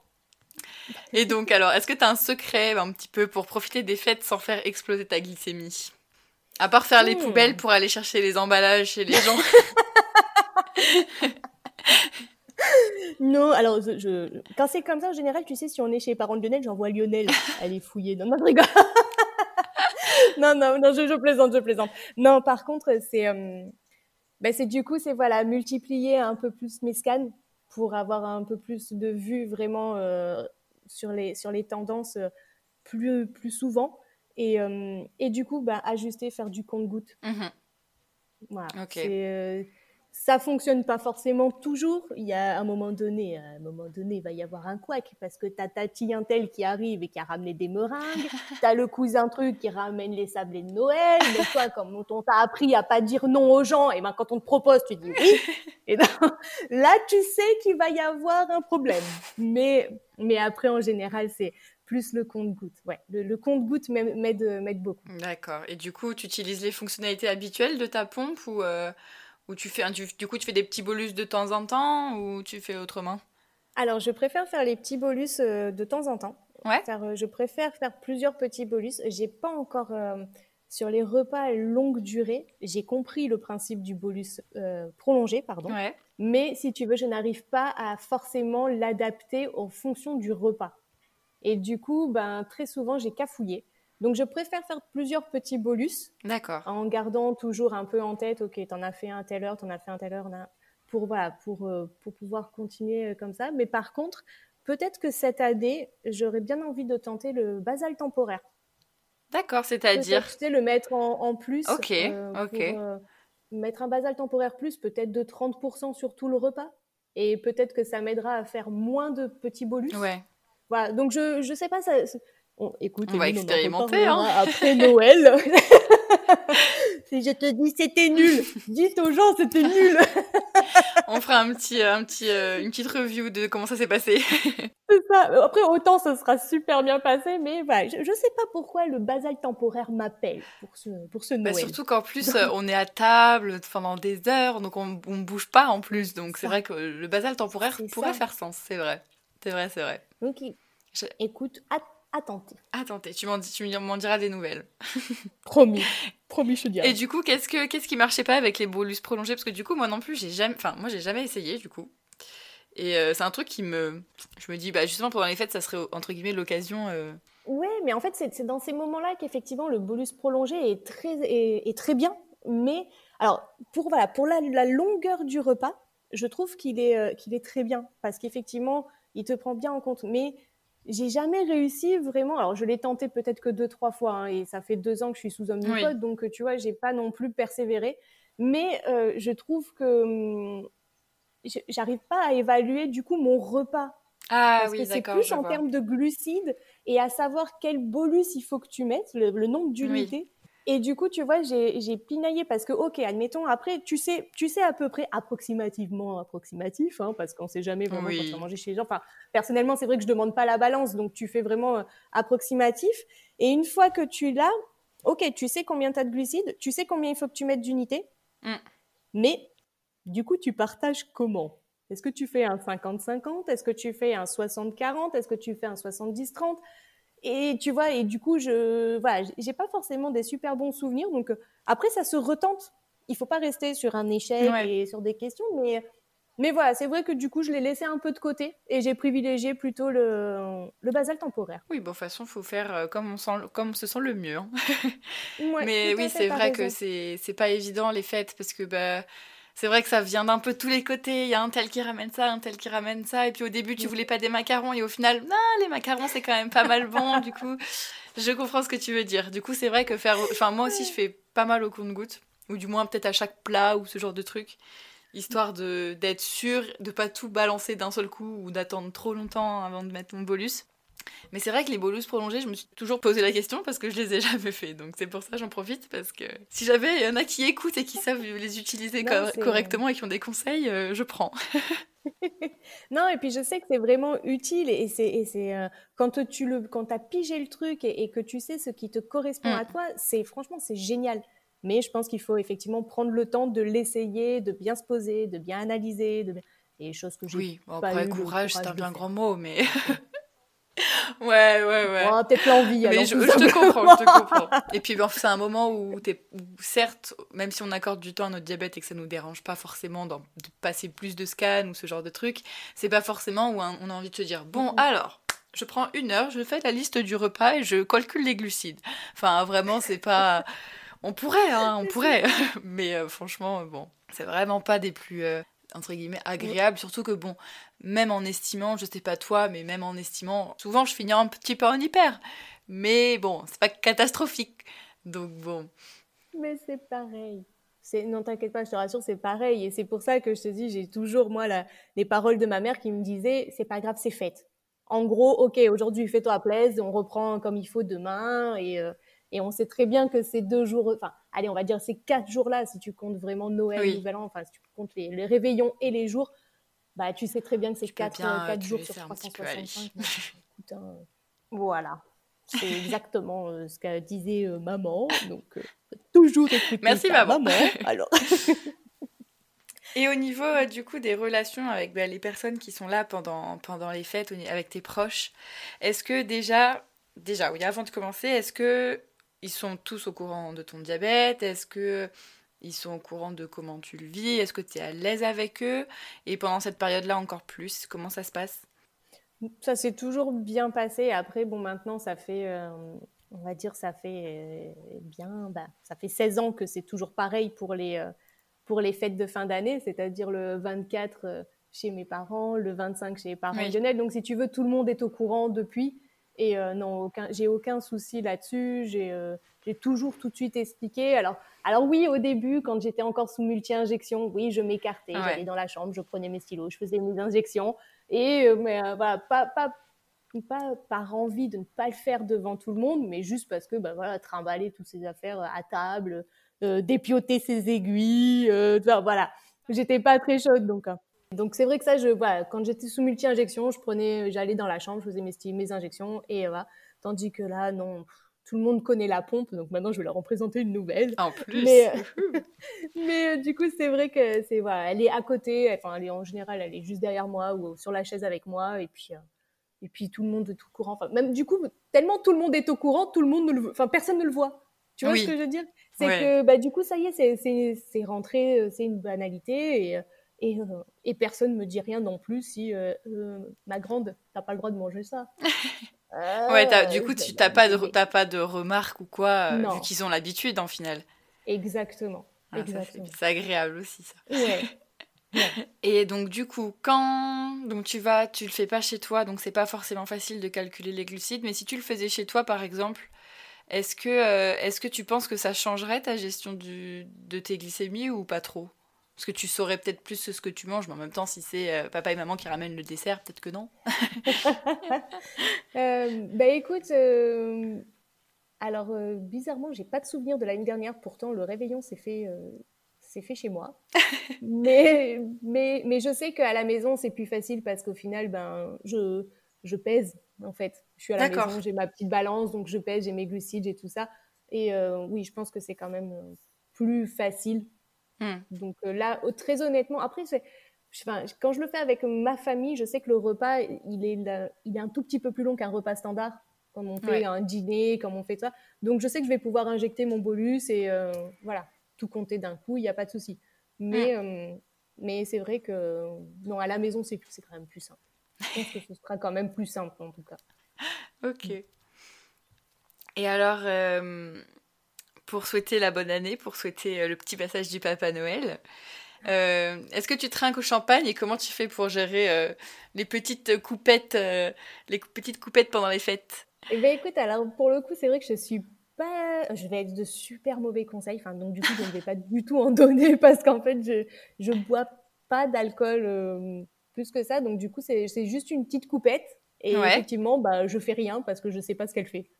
[1.12, 3.96] Et donc, alors, est-ce que tu as un secret un petit peu pour profiter des
[3.96, 5.92] fêtes sans faire exploser ta glycémie?
[6.60, 9.36] À part faire les poubelles pour aller chercher les emballages chez les gens.
[13.20, 16.12] non, alors, je, quand c'est comme ça, en général, tu sais, si on est chez
[16.12, 17.26] les parents de Lionel, j'envoie Lionel
[17.60, 18.64] aller fouiller dans notre rigole.
[20.38, 21.90] non, non, non, je, plaisante, je plaisante.
[22.16, 23.64] Non, par contre, c'est, euh,
[24.44, 27.32] ben, c'est du coup, c'est voilà, multiplier un peu plus mes scans
[27.70, 30.44] pour avoir un peu plus de vues vraiment euh,
[30.86, 32.28] sur, les, sur les tendances euh,
[32.82, 33.98] plus, plus souvent.
[34.36, 37.16] Et, euh, et du coup, bah, ajuster, faire du compte-goutte.
[37.22, 37.46] Mmh
[38.50, 38.68] voilà.
[38.90, 39.66] C'est
[40.16, 42.06] ça fonctionne pas forcément toujours.
[42.16, 44.78] Il y a un moment donné, à un moment donné, il va y avoir un
[44.78, 48.28] couac parce que t'as ta tel qui arrive et qui a ramené des meringues.
[48.60, 51.20] T'as le cousin truc qui ramène les sablés de Noël.
[51.36, 54.30] Mais toi, comme on t'a appris à pas dire non aux gens, et ben quand
[54.30, 55.40] on te propose, tu dis oui.
[55.88, 59.02] Et là, tu sais qu'il va y avoir un problème.
[59.36, 61.52] Mais, mais après, en général, c'est
[61.84, 62.78] plus le compte-goutte.
[62.86, 65.02] Ouais, le, compte-goutte m'aide beaucoup.
[65.18, 65.62] D'accord.
[65.68, 68.92] Et du coup, tu utilises les fonctionnalités habituelles de ta pompe ou euh,
[69.48, 72.42] ou tu fais du, coup, tu fais des petits bolus de temps en temps ou
[72.42, 73.20] tu fais autrement
[73.76, 76.36] Alors, je préfère faire les petits bolus euh, de temps en temps.
[76.64, 76.82] Ouais.
[76.88, 79.02] Euh, je préfère faire plusieurs petits bolus.
[79.06, 80.24] J'ai pas encore euh,
[80.70, 82.46] sur les repas longue durée.
[82.62, 84.40] J'ai compris le principe du bolus
[84.96, 85.70] prolongé, pardon.
[85.70, 85.94] Ouais.
[86.18, 90.74] Mais si tu veux, je n'arrive pas à forcément l'adapter en fonction du repas.
[91.42, 93.66] Et du coup, ben très souvent, j'ai cafouillé.
[94.04, 96.12] Donc, je préfère faire plusieurs petits bolus.
[96.24, 96.60] D'accord.
[96.66, 99.70] En gardant toujours un peu en tête, OK, t'en as fait un telle heure, t'en
[99.70, 100.28] as fait un telle heure,
[100.88, 103.50] pour, voilà, pour, euh, pour pouvoir continuer euh, comme ça.
[103.50, 104.22] Mais par contre,
[104.64, 108.40] peut-être que cette année, j'aurais bien envie de tenter le basal temporaire.
[109.30, 111.66] D'accord, c'est-à-dire Tu sais, le mettre en, plus.
[111.70, 113.00] Ok, euh, ok.
[113.52, 116.70] mettre un basal temporaire plus, peut-être de 30% sur tout le repas.
[117.16, 119.96] Et peut-être que ça m'aidera à faire moins de petits bolus.
[119.96, 120.22] Ouais.
[120.68, 121.92] Voilà, donc je ne sais pas, ça,
[122.56, 124.06] on, écoute, on va expérimenter.
[124.06, 124.26] Hein.
[124.38, 125.36] Après Noël,
[127.08, 129.98] si je te dis c'était nul, dites aux gens c'était nul.
[131.08, 134.22] on fera un petit, un petit, euh, une petite review de comment ça s'est passé.
[134.88, 135.44] C'est ça.
[135.44, 139.34] Après, autant ça sera super bien passé, mais je, ne sais pas pourquoi le basal
[139.42, 141.56] temporaire m'appelle pour ce, pour ce bah, Noël.
[141.56, 145.66] surtout qu'en plus, on est à table pendant des heures, donc on, ne bouge pas
[145.66, 146.14] en plus.
[146.14, 149.02] Donc c'est vrai que le basal temporaire pourrait faire sens, c'est vrai.
[149.42, 150.00] C'est vrai, c'est vrai.
[150.20, 150.42] Ok.
[151.18, 151.78] Écoute, à
[152.16, 152.54] à tenter.
[152.72, 153.38] À tenter, tu m'en,
[153.96, 154.64] diras des nouvelles.
[155.44, 155.82] Promis,
[156.28, 156.88] promis, je dirais.
[156.88, 159.34] Et du coup, qu'est-ce, que, qu'est-ce qui marchait pas avec les bolus prolongés?
[159.34, 161.68] Parce que du coup, moi non plus, j'ai jamais, enfin, moi j'ai jamais essayé du
[161.68, 161.90] coup.
[162.76, 164.02] Et euh, c'est un truc qui me,
[164.38, 166.88] je me dis, bah justement pendant les fêtes, ça serait entre guillemets l'occasion.
[166.88, 167.12] Euh...
[167.46, 171.76] Ouais, mais en fait, c'est, dans ces moments-là qu'effectivement le bolus prolongé est très, est,
[171.76, 172.16] très bien.
[172.46, 172.86] Mais
[173.18, 173.42] alors
[173.72, 175.74] pour voilà, pour la, la, longueur du repas,
[176.12, 179.72] je trouve qu'il est, euh, qu'il est très bien parce qu'effectivement, il te prend bien
[179.72, 180.04] en compte.
[180.04, 180.34] Mais
[180.86, 182.38] j'ai jamais réussi vraiment.
[182.38, 185.10] Alors, je l'ai tenté peut-être que deux, trois fois, hein, et ça fait deux ans
[185.10, 187.98] que je suis sous Omnipod, donc tu vois, j'ai pas non plus persévéré.
[188.38, 190.68] Mais euh, je trouve que hum,
[191.68, 193.94] j'arrive pas à évaluer du coup mon repas.
[194.30, 198.34] Ah parce oui, que c'est plus en termes de glucides et à savoir quel bolus
[198.34, 200.30] il faut que tu mettes, le, nombre d'unités.
[200.66, 204.48] Et du coup, tu vois, j'ai pinaillé parce que, ok, admettons, après, tu sais, tu
[204.48, 208.38] sais à peu près approximativement, approximatif, hein, parce qu'on sait jamais vraiment quand tu vas
[208.38, 208.84] manger chez les gens.
[208.84, 209.02] Enfin,
[209.32, 212.96] personnellement, c'est vrai que je demande pas la balance, donc tu fais vraiment euh, approximatif.
[213.38, 214.50] Et une fois que tu l'as,
[215.04, 217.44] ok, tu sais combien tu as de glucides, tu sais combien il faut que tu
[217.44, 218.06] mettes d'unités,
[218.42, 218.54] mm.
[219.12, 219.50] mais
[220.06, 221.58] du coup, tu partages comment?
[221.90, 225.54] Est-ce que tu fais un 50-50 Est-ce que tu fais un 60-40 Est-ce que tu
[225.54, 226.56] fais un 70-30
[227.24, 231.10] et tu vois, et du coup, je, voilà, j'ai pas forcément des super bons souvenirs.
[231.10, 232.72] Donc, euh, après, ça se retente.
[233.08, 235.84] il faut pas rester sur un échec et sur des questions, mais
[236.36, 238.80] mais voilà, c'est vrai que du coup, je l'ai laissé un peu de côté et
[238.80, 241.60] j'ai privilégié plutôt le, le basal temporaire.
[241.70, 244.00] Oui, bon, de toute façon, il faut faire euh, comme on, sent, comme se sent
[244.00, 244.38] le mieux.
[244.38, 244.50] Hein.
[245.64, 249.04] Mais oui, c'est vrai que c'est, c'est pas évident les fêtes parce que bah,
[249.54, 251.24] c'est vrai que ça vient d'un peu tous les côtés.
[251.24, 253.28] Il y a un tel qui ramène ça, un tel qui ramène ça.
[253.28, 256.08] Et puis au début, tu voulais pas des macarons et au final, non, les macarons,
[256.08, 257.20] c'est quand même pas mal bon.
[257.20, 257.56] du coup,
[258.16, 259.30] je comprends ce que tu veux dire.
[259.30, 260.18] Du coup, c'est vrai que faire.
[260.32, 262.20] Enfin, moi aussi, je fais pas mal au compte-goutte.
[262.50, 264.58] Ou du moins, peut-être à chaque plat ou ce genre de truc
[265.14, 269.64] histoire de d'être sûr de pas tout balancer d'un seul coup ou d'attendre trop longtemps
[269.64, 270.64] avant de mettre mon bolus.
[271.32, 273.78] Mais c'est vrai que les bolus prolongés, je me suis toujours posé la question parce
[273.78, 274.74] que je les ai jamais fait.
[274.74, 277.44] Donc c'est pour ça j'en profite parce que si j'avais il y en a qui
[277.44, 281.32] écoutent et qui savent les utiliser correctement et qui ont des conseils, euh, je prends.
[282.90, 286.62] non, et puis je sais que c'est vraiment utile et c'est euh, quand tu le
[286.68, 289.58] quand as pigé le truc et, que tu sais ce qui te correspond mm.
[289.58, 291.22] à toi, c'est franchement c'est génial.
[291.62, 295.26] Mais je pense qu'il faut effectivement prendre le temps de l'essayer, de bien se poser,
[295.26, 296.34] de bien analyser, de...
[296.78, 299.62] des choses que j'ai oui, bon, après, courage, c'est un bien grand mot, mais...
[301.20, 302.24] ouais, ouais, ouais.
[302.28, 302.86] peut-être l'envie.
[302.88, 304.48] Mais je, te comprends, je te comprends.
[304.72, 306.24] Et puis, c'est un moment où, es,
[306.60, 309.42] certes, même si on accorde du temps à notre diabète et que ça nous dérange
[309.42, 310.16] pas forcément de
[310.60, 312.40] passer plus de scans ou ce genre de trucs,
[312.74, 315.20] c'est pas forcément où on a envie de se dire, bon, alors,
[315.54, 318.80] je prends une heure, je fais la liste du repas et je calcule les glucides.
[319.14, 320.44] Enfin, vraiment, c'est pas...
[321.02, 322.24] On pourrait, hein, on pourrait.
[322.64, 325.42] Mais euh, franchement, bon, c'est vraiment pas des plus, euh,
[325.74, 326.78] entre guillemets, agréables.
[326.78, 327.36] Surtout que, bon,
[327.80, 331.26] même en estimant, je sais pas toi, mais même en estimant, souvent je finis un
[331.26, 332.20] petit peu en hyper.
[332.68, 334.64] Mais bon, c'est pas catastrophique.
[335.04, 335.68] Donc bon.
[336.38, 337.44] Mais c'est pareil.
[338.06, 339.66] Non, t'inquiète pas, je te rassure, c'est pareil.
[339.66, 341.46] Et c'est pour ça que je te dis, j'ai toujours, moi,
[341.96, 344.46] les paroles de ma mère qui me disaient, c'est pas grave, c'est fait.
[344.86, 348.56] En gros, ok, aujourd'hui, fais-toi plaisir, on reprend comme il faut demain.
[348.56, 348.92] Et, euh,
[349.32, 351.96] et on sait très bien que ces deux jours, enfin, allez, on va dire ces
[351.96, 355.72] quatre jours-là, si tu comptes vraiment Noël, Nouvel An, enfin, si tu comptes les, réveillons
[355.80, 356.30] et les jours,
[356.96, 359.92] bah, tu sais très bien que c'est quatre, quatre jours sur 365.
[360.72, 360.94] Hein,
[361.50, 362.00] voilà.
[362.46, 365.08] C'est exactement euh, ce qu'a disait euh, maman.
[365.28, 365.62] Donc, euh,
[366.12, 367.40] toujours écouter Merci, maman.
[367.84, 368.08] Alors.
[369.96, 373.58] Et au niveau du coup des relations avec bah, les personnes qui sont là pendant,
[373.58, 375.32] pendant les fêtes, avec tes proches,
[375.80, 376.84] est-ce que déjà,
[377.16, 379.00] déjà, oui, avant de commencer, est-ce que
[379.44, 381.42] ils sont tous au courant de ton diabète?
[381.42, 382.08] Est-ce que
[382.62, 384.38] ils sont au courant de comment tu le vis?
[384.38, 385.86] Est-ce que tu es à l'aise avec eux?
[386.24, 388.62] Et pendant cette période-là encore plus, comment ça se passe?
[389.60, 391.10] Ça s'est toujours bien passé.
[391.10, 392.70] Après, bon, maintenant, ça fait, euh,
[393.32, 397.12] on va dire, ça fait euh, bien, bah, ça fait 16 ans que c'est toujours
[397.12, 398.10] pareil pour les, euh,
[398.64, 403.28] pour les fêtes de fin d'année, c'est-à-dire le 24 chez mes parents, le 25 chez
[403.28, 403.98] les parents de Lionel.
[403.98, 406.00] Donc, si tu veux, tout le monde est au courant depuis.
[406.36, 408.84] Et euh, non, aucun, j'ai aucun souci là-dessus.
[408.86, 411.16] J'ai, euh, j'ai toujours tout de suite expliqué.
[411.16, 415.54] Alors, alors oui, au début, quand j'étais encore sous multi-injection, oui, je m'écartais, j'allais dans
[415.54, 417.76] la chambre, je prenais mes stylos, je faisais mes injections.
[418.10, 419.72] Et euh, mais voilà, pas, pas,
[420.48, 423.66] pas par envie de ne pas le faire devant tout le monde, mais juste parce
[423.68, 426.26] que bah voilà, trimballer toutes ces affaires à table,
[426.60, 428.50] dépioter ses aiguilles,
[428.82, 429.30] voilà.
[429.68, 430.88] J'étais pas très chaude donc.
[430.88, 430.98] Hein.
[431.34, 434.66] Donc c'est vrai que ça, je, voilà, quand j'étais sous multi-injection, je prenais, j'allais dans
[434.66, 436.66] la chambre, je faisais mes, mes injections et voilà.
[437.02, 438.06] Tandis que là, non,
[438.44, 441.14] tout le monde connaît la pompe, donc maintenant je vais leur en présenter une nouvelle.
[441.18, 441.64] En plus.
[441.64, 441.92] Mais,
[442.96, 445.72] mais euh, du coup, c'est vrai que c'est voilà, elle est à côté.
[445.74, 448.46] Enfin, elle est en général, elle est juste derrière moi ou sur la chaise avec
[448.46, 449.08] moi et puis.
[449.12, 449.18] Euh,
[449.82, 450.92] et puis tout le monde est au courant.
[450.92, 451.58] Enfin, même du coup,
[451.92, 454.24] tellement tout le monde est au courant, tout le monde ne le, enfin personne ne
[454.24, 454.64] le voit.
[454.96, 455.64] Tu vois ce que je veux dire?
[455.92, 460.00] C'est que bah du coup, ça y est, c'est rentré, euh, c'est une banalité et
[460.44, 464.42] et, euh, et personne me dit rien non plus si euh, euh, ma grande, t'as
[464.42, 465.30] pas le droit de manger ça.
[466.50, 470.10] ouais, du coup, tu n'as pas, de, pas de remarques ou quoi, vu qu'ils ont
[470.10, 471.02] l'habitude en final.
[471.46, 472.26] Exactement.
[472.52, 472.58] Ah,
[473.18, 474.14] c'est agréable aussi, ça.
[475.82, 479.40] Et donc du coup, quand donc tu vas, tu le fais pas chez toi, donc
[479.40, 481.42] c'est pas forcément facile de calculer les glucides.
[481.42, 483.10] Mais si tu le faisais chez toi, par exemple,
[483.68, 488.10] est-ce que est-ce que tu penses que ça changerait ta gestion du, de tes glycémies
[488.10, 488.70] ou pas trop?
[489.16, 491.40] Parce que tu saurais peut-être plus ce que tu manges, mais en même temps, si
[491.40, 493.68] c'est euh, papa et maman qui ramènent le dessert, peut-être que non.
[495.76, 497.80] euh, bah écoute, euh,
[498.58, 501.00] alors euh, bizarrement, j'ai pas de souvenir de l'année dernière.
[501.00, 502.26] Pourtant, le réveillon s'est fait,
[502.98, 503.80] c'est fait chez moi.
[504.42, 508.76] mais, mais, mais je sais qu'à la maison, c'est plus facile parce qu'au final, ben,
[508.84, 509.28] je,
[509.62, 510.84] je pèse en fait.
[510.96, 513.62] Je suis à la maison, j'ai ma petite balance, donc je pèse, j'ai mes glucides,
[513.62, 514.08] j'ai tout ça.
[514.50, 514.74] Et
[515.08, 516.12] oui, je pense que c'est quand même
[516.72, 517.64] plus facile
[518.20, 518.38] Hmm.
[518.50, 520.22] Donc euh, là, très honnêtement, après,
[521.40, 524.18] quand je le fais avec ma famille, je sais que le repas, il est,
[524.64, 526.32] il est un tout petit peu plus long qu'un repas standard,
[526.72, 528.52] comme on fait un dîner, comme on fait ça.
[528.82, 531.66] Donc je sais que je vais pouvoir injecter mon bolus et euh, voilà.
[531.96, 533.38] tout compter d'un coup, il n'y a pas de souci.
[533.78, 534.60] Mais, mm.
[534.98, 536.06] mais c'est vrai que
[536.44, 538.00] non, à la maison, c'est quand même plus simple.
[538.40, 540.36] Je pense que ce sera quand même plus simple en tout cas.
[541.22, 541.50] Ok.
[543.16, 543.60] Et alors,
[545.26, 548.60] pour souhaiter la bonne année, pour souhaiter le petit passage du Papa Noël,
[549.28, 552.52] euh, est-ce que tu trinques au champagne et comment tu fais pour gérer euh,
[552.94, 554.50] les petites coupettes, euh,
[554.88, 556.46] les petites coupettes pendant les fêtes?
[556.70, 558.62] Eh ben écoute, alors pour le coup, c'est vrai que je suis
[558.96, 561.16] pas, je vais être de super mauvais conseils.
[561.16, 563.82] Enfin, donc du coup, je ne vais pas du tout en donner parce qu'en fait,
[563.82, 564.04] je
[564.38, 564.86] je bois
[565.28, 567.40] pas d'alcool plus que ça.
[567.40, 569.26] Donc du coup, c'est juste une petite coupette
[569.62, 572.30] et effectivement, bah je fais rien parce que je sais pas ce qu'elle fait.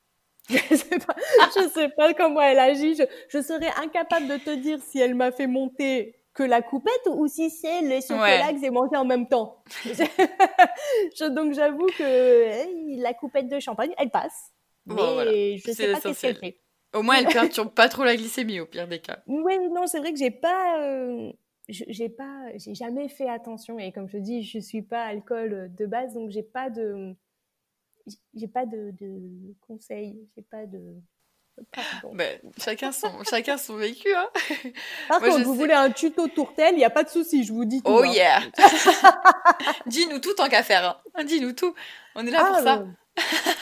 [0.51, 1.17] je sais pas,
[1.57, 2.95] je sais pas comment elle agit.
[2.95, 7.07] Je, je serais incapable de te dire si elle m'a fait monter que la coupette
[7.07, 9.63] ou si c'est les chocolats que j'ai mangé en même temps.
[11.31, 14.53] donc j'avoue que la coupette de champagne, elle passe.
[14.87, 16.61] Mais je sais pas ce qu'elle fait.
[16.93, 19.21] Au moins, elle perturbe pas trop la glycémie au pire des cas.
[19.27, 21.33] Oui, non, c'est vrai que j'ai pas, euh,
[21.69, 25.87] j'ai pas, j'ai jamais fait attention et comme je dis, je suis pas alcool de
[25.87, 27.15] base, donc j'ai pas de,
[28.35, 30.81] j'ai pas de, de conseils, j'ai pas de
[32.13, 34.13] ben, chacun, son, chacun son vécu.
[34.15, 34.29] Hein.
[35.09, 37.65] Par contre, vous voulez un tuto tourtel, il n'y a pas de souci, je vous
[37.65, 37.93] dis tout.
[37.93, 38.13] Oh hein.
[38.13, 38.41] yeah
[39.87, 41.01] Dis-nous tout tant qu'à faire.
[41.15, 41.25] Hein.
[41.25, 41.75] Dis-nous tout.
[42.15, 42.85] On est là pour ah, ça.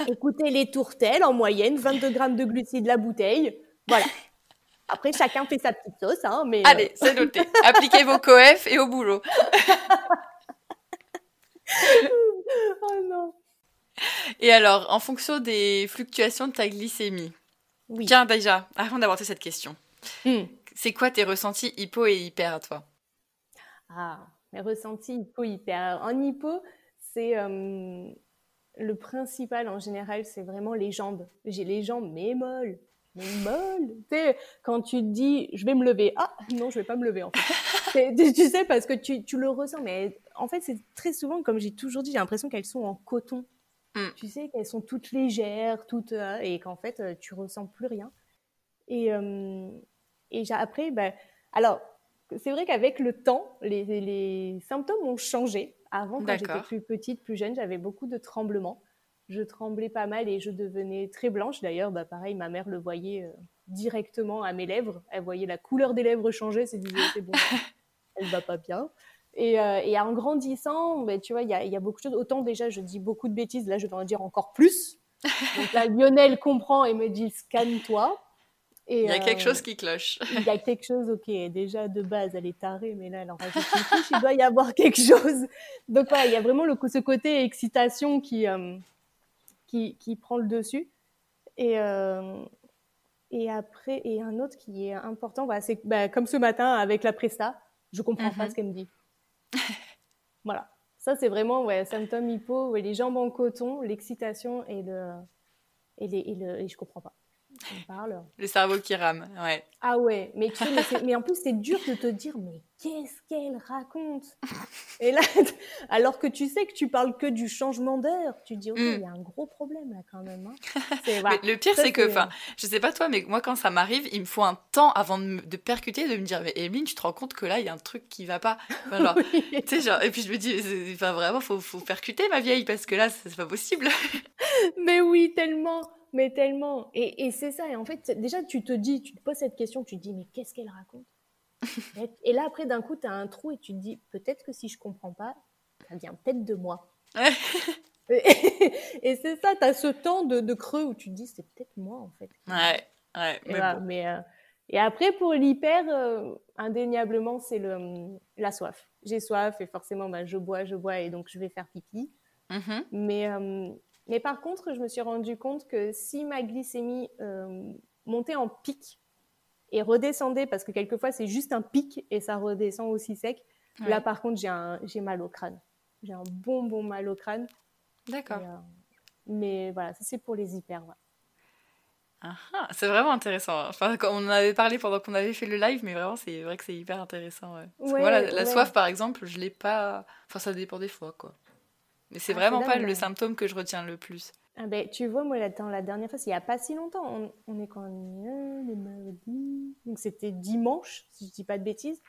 [0.08, 3.58] Écoutez, les tourtelles, en moyenne, 22 grammes de glucides la bouteille.
[3.88, 4.06] Voilà.
[4.88, 6.24] Après, chacun fait sa petite sauce.
[6.24, 7.40] Hein, mais Allez, euh, c'est noté.
[7.64, 9.22] Appliquez vos coef et au boulot.
[12.82, 13.34] oh non.
[14.40, 17.32] Et alors, en fonction des fluctuations de ta glycémie,
[18.06, 19.76] Tiens, déjà, avant d'aborder cette question,
[20.24, 20.44] hmm.
[20.74, 22.84] c'est quoi tes ressentis hypo et hyper à toi?
[23.90, 26.00] Ah, mes ressentis hypo-hyper.
[26.02, 26.62] En hypo,
[26.98, 28.10] c'est euh,
[28.78, 31.26] le principal en général, c'est vraiment les jambes.
[31.44, 32.78] J'ai les jambes mais molles,
[33.14, 33.88] mais molles.
[34.10, 36.96] Tu sais, quand tu te dis, je vais me lever, ah non, je vais pas
[36.96, 37.32] me lever en
[37.92, 38.14] fait.
[38.34, 41.58] tu sais, parce que tu, tu le ressens, mais en fait, c'est très souvent, comme
[41.58, 43.44] j'ai toujours dit, j'ai l'impression qu'elles sont en coton.
[43.94, 44.08] Mm.
[44.16, 47.86] Tu sais qu'elles sont toutes légères, toutes euh, et qu'en fait euh, tu ressens plus
[47.86, 48.10] rien.
[48.88, 49.68] Et, euh,
[50.30, 51.12] et après, bah,
[51.52, 51.80] alors
[52.38, 55.76] c'est vrai qu'avec le temps, les, les, symptômes ont changé.
[55.90, 58.80] Avant, quand j'étais plus petite, plus jeune, j'avais beaucoup de tremblements.
[59.28, 61.60] Je tremblais pas mal et je devenais très blanche.
[61.60, 63.30] D'ailleurs, bah, pareil, ma mère le voyait
[63.66, 65.02] directement à mes lèvres.
[65.10, 66.64] Elle voyait la couleur des lèvres changer.
[66.64, 67.32] C'est disait, c'est bon,
[68.16, 68.90] elle va pas bien.
[69.34, 72.02] Et, euh, et, en grandissant, ben, tu vois, il y a, y a, beaucoup de
[72.02, 72.14] choses.
[72.14, 74.98] Autant déjà, je dis beaucoup de bêtises, là, je vais en dire encore plus.
[75.56, 78.20] Donc là, Lionel comprend et me dit scanne-toi.
[78.88, 80.18] Il y a quelque euh, chose qui cloche.
[80.36, 83.30] Il y a quelque chose, ok, déjà de base, elle est tarée, mais là, elle
[83.30, 85.46] en rajoute une couche, il doit y avoir quelque chose.
[85.88, 88.76] Donc voilà, il y a vraiment le, ce côté excitation qui, euh,
[89.66, 90.90] qui, qui, prend le dessus.
[91.56, 91.78] Et,
[93.30, 97.02] et après, et un autre qui est important, voilà, c'est bah, comme ce matin avec
[97.02, 97.58] la Presta,
[97.92, 98.50] je comprends pas mhm.
[98.50, 98.88] ce qu'elle me dit.
[100.44, 100.70] voilà.
[100.98, 105.12] Ça, c'est vraiment ouais, symptôme hypo, les jambes en coton, l'excitation et le,
[105.98, 107.14] et, les, et, le, et je comprends pas.
[107.86, 108.22] Parle.
[108.38, 109.64] Le cerveau qui rame, ouais.
[109.84, 110.62] Ah ouais, mais, tu
[111.04, 114.24] mais, en plus, c'est dur de te dire, mais qu'est-ce qu'elle raconte?
[115.00, 115.20] Et là,
[115.88, 118.82] alors que tu sais que tu parles que du changement d'heure, tu dis, ok, mm.
[118.82, 120.46] il y a un gros problème là quand même.
[120.46, 121.38] Hein.
[121.42, 124.20] le pire, c'est que, enfin, je sais pas toi, mais moi, quand ça m'arrive, il
[124.20, 127.02] me faut un temps avant de, de, percuter, de me dire, mais Emeline, tu te
[127.02, 128.58] rends compte que là, il y a un truc qui va pas.
[128.92, 129.16] genre,
[129.80, 130.62] genre, et puis je me dis,
[130.94, 133.88] enfin, vraiment, faut, faut percuter ma vieille, parce que là, c'est pas possible.
[134.78, 136.90] mais oui, tellement mais tellement.
[136.94, 137.68] Et, et c'est ça.
[137.68, 140.12] Et en fait, déjà, tu te dis, tu te poses cette question, tu te dis,
[140.12, 141.06] mais qu'est-ce qu'elle raconte?
[142.24, 144.52] Et là, après, d'un coup, tu as un trou et tu te dis, peut-être que
[144.52, 145.34] si je comprends pas,
[145.88, 146.88] ça vient peut-être de moi.
[148.08, 151.44] et, c'est ça, tu as ce temps de, de, creux où tu te dis, c'est
[151.54, 152.30] peut-être moi, en fait.
[152.48, 152.84] Ouais,
[153.16, 153.40] ouais.
[153.46, 154.20] Mais, mais euh,
[154.68, 158.88] et après, pour l'hyper, euh, indéniablement, c'est le, la soif.
[159.04, 162.10] J'ai soif et forcément, bah, je bois, je bois et donc je vais faire pipi.
[162.50, 162.84] Mm-hmm.
[162.92, 163.70] Mais euh,
[164.08, 167.72] mais par contre, je me suis rendu compte que si ma glycémie euh,
[168.06, 169.00] montait en pic
[169.70, 173.42] et redescendait, parce que quelquefois c'est juste un pic et ça redescend aussi sec,
[173.86, 175.58] là par contre j'ai mal au crâne.
[176.02, 177.46] J'ai un bon bon mal au crâne.
[178.08, 178.38] D'accord.
[178.38, 178.56] Euh,
[179.26, 180.82] mais voilà, ça c'est pour les hyper.
[182.24, 183.68] Ah, ah, c'est vraiment intéressant.
[183.68, 186.56] Enfin, on en avait parlé pendant qu'on avait fait le live, mais vraiment, c'est vrai
[186.56, 187.54] que c'est hyper intéressant.
[187.78, 190.06] Parce que moi, la, soif, par exemple, je l'ai pas.
[190.28, 191.34] Enfin, ça dépend des fois, quoi.
[192.12, 194.32] Mais c'est ah, vraiment pas le symptôme que je retiens le plus.
[194.56, 195.48] Ah ben, tu vois, moi, la
[195.82, 199.74] dernière fois, il n'y a pas si longtemps, on, on est quand les mardis.
[199.86, 202.02] Donc, c'était dimanche, si je dis pas de bêtises.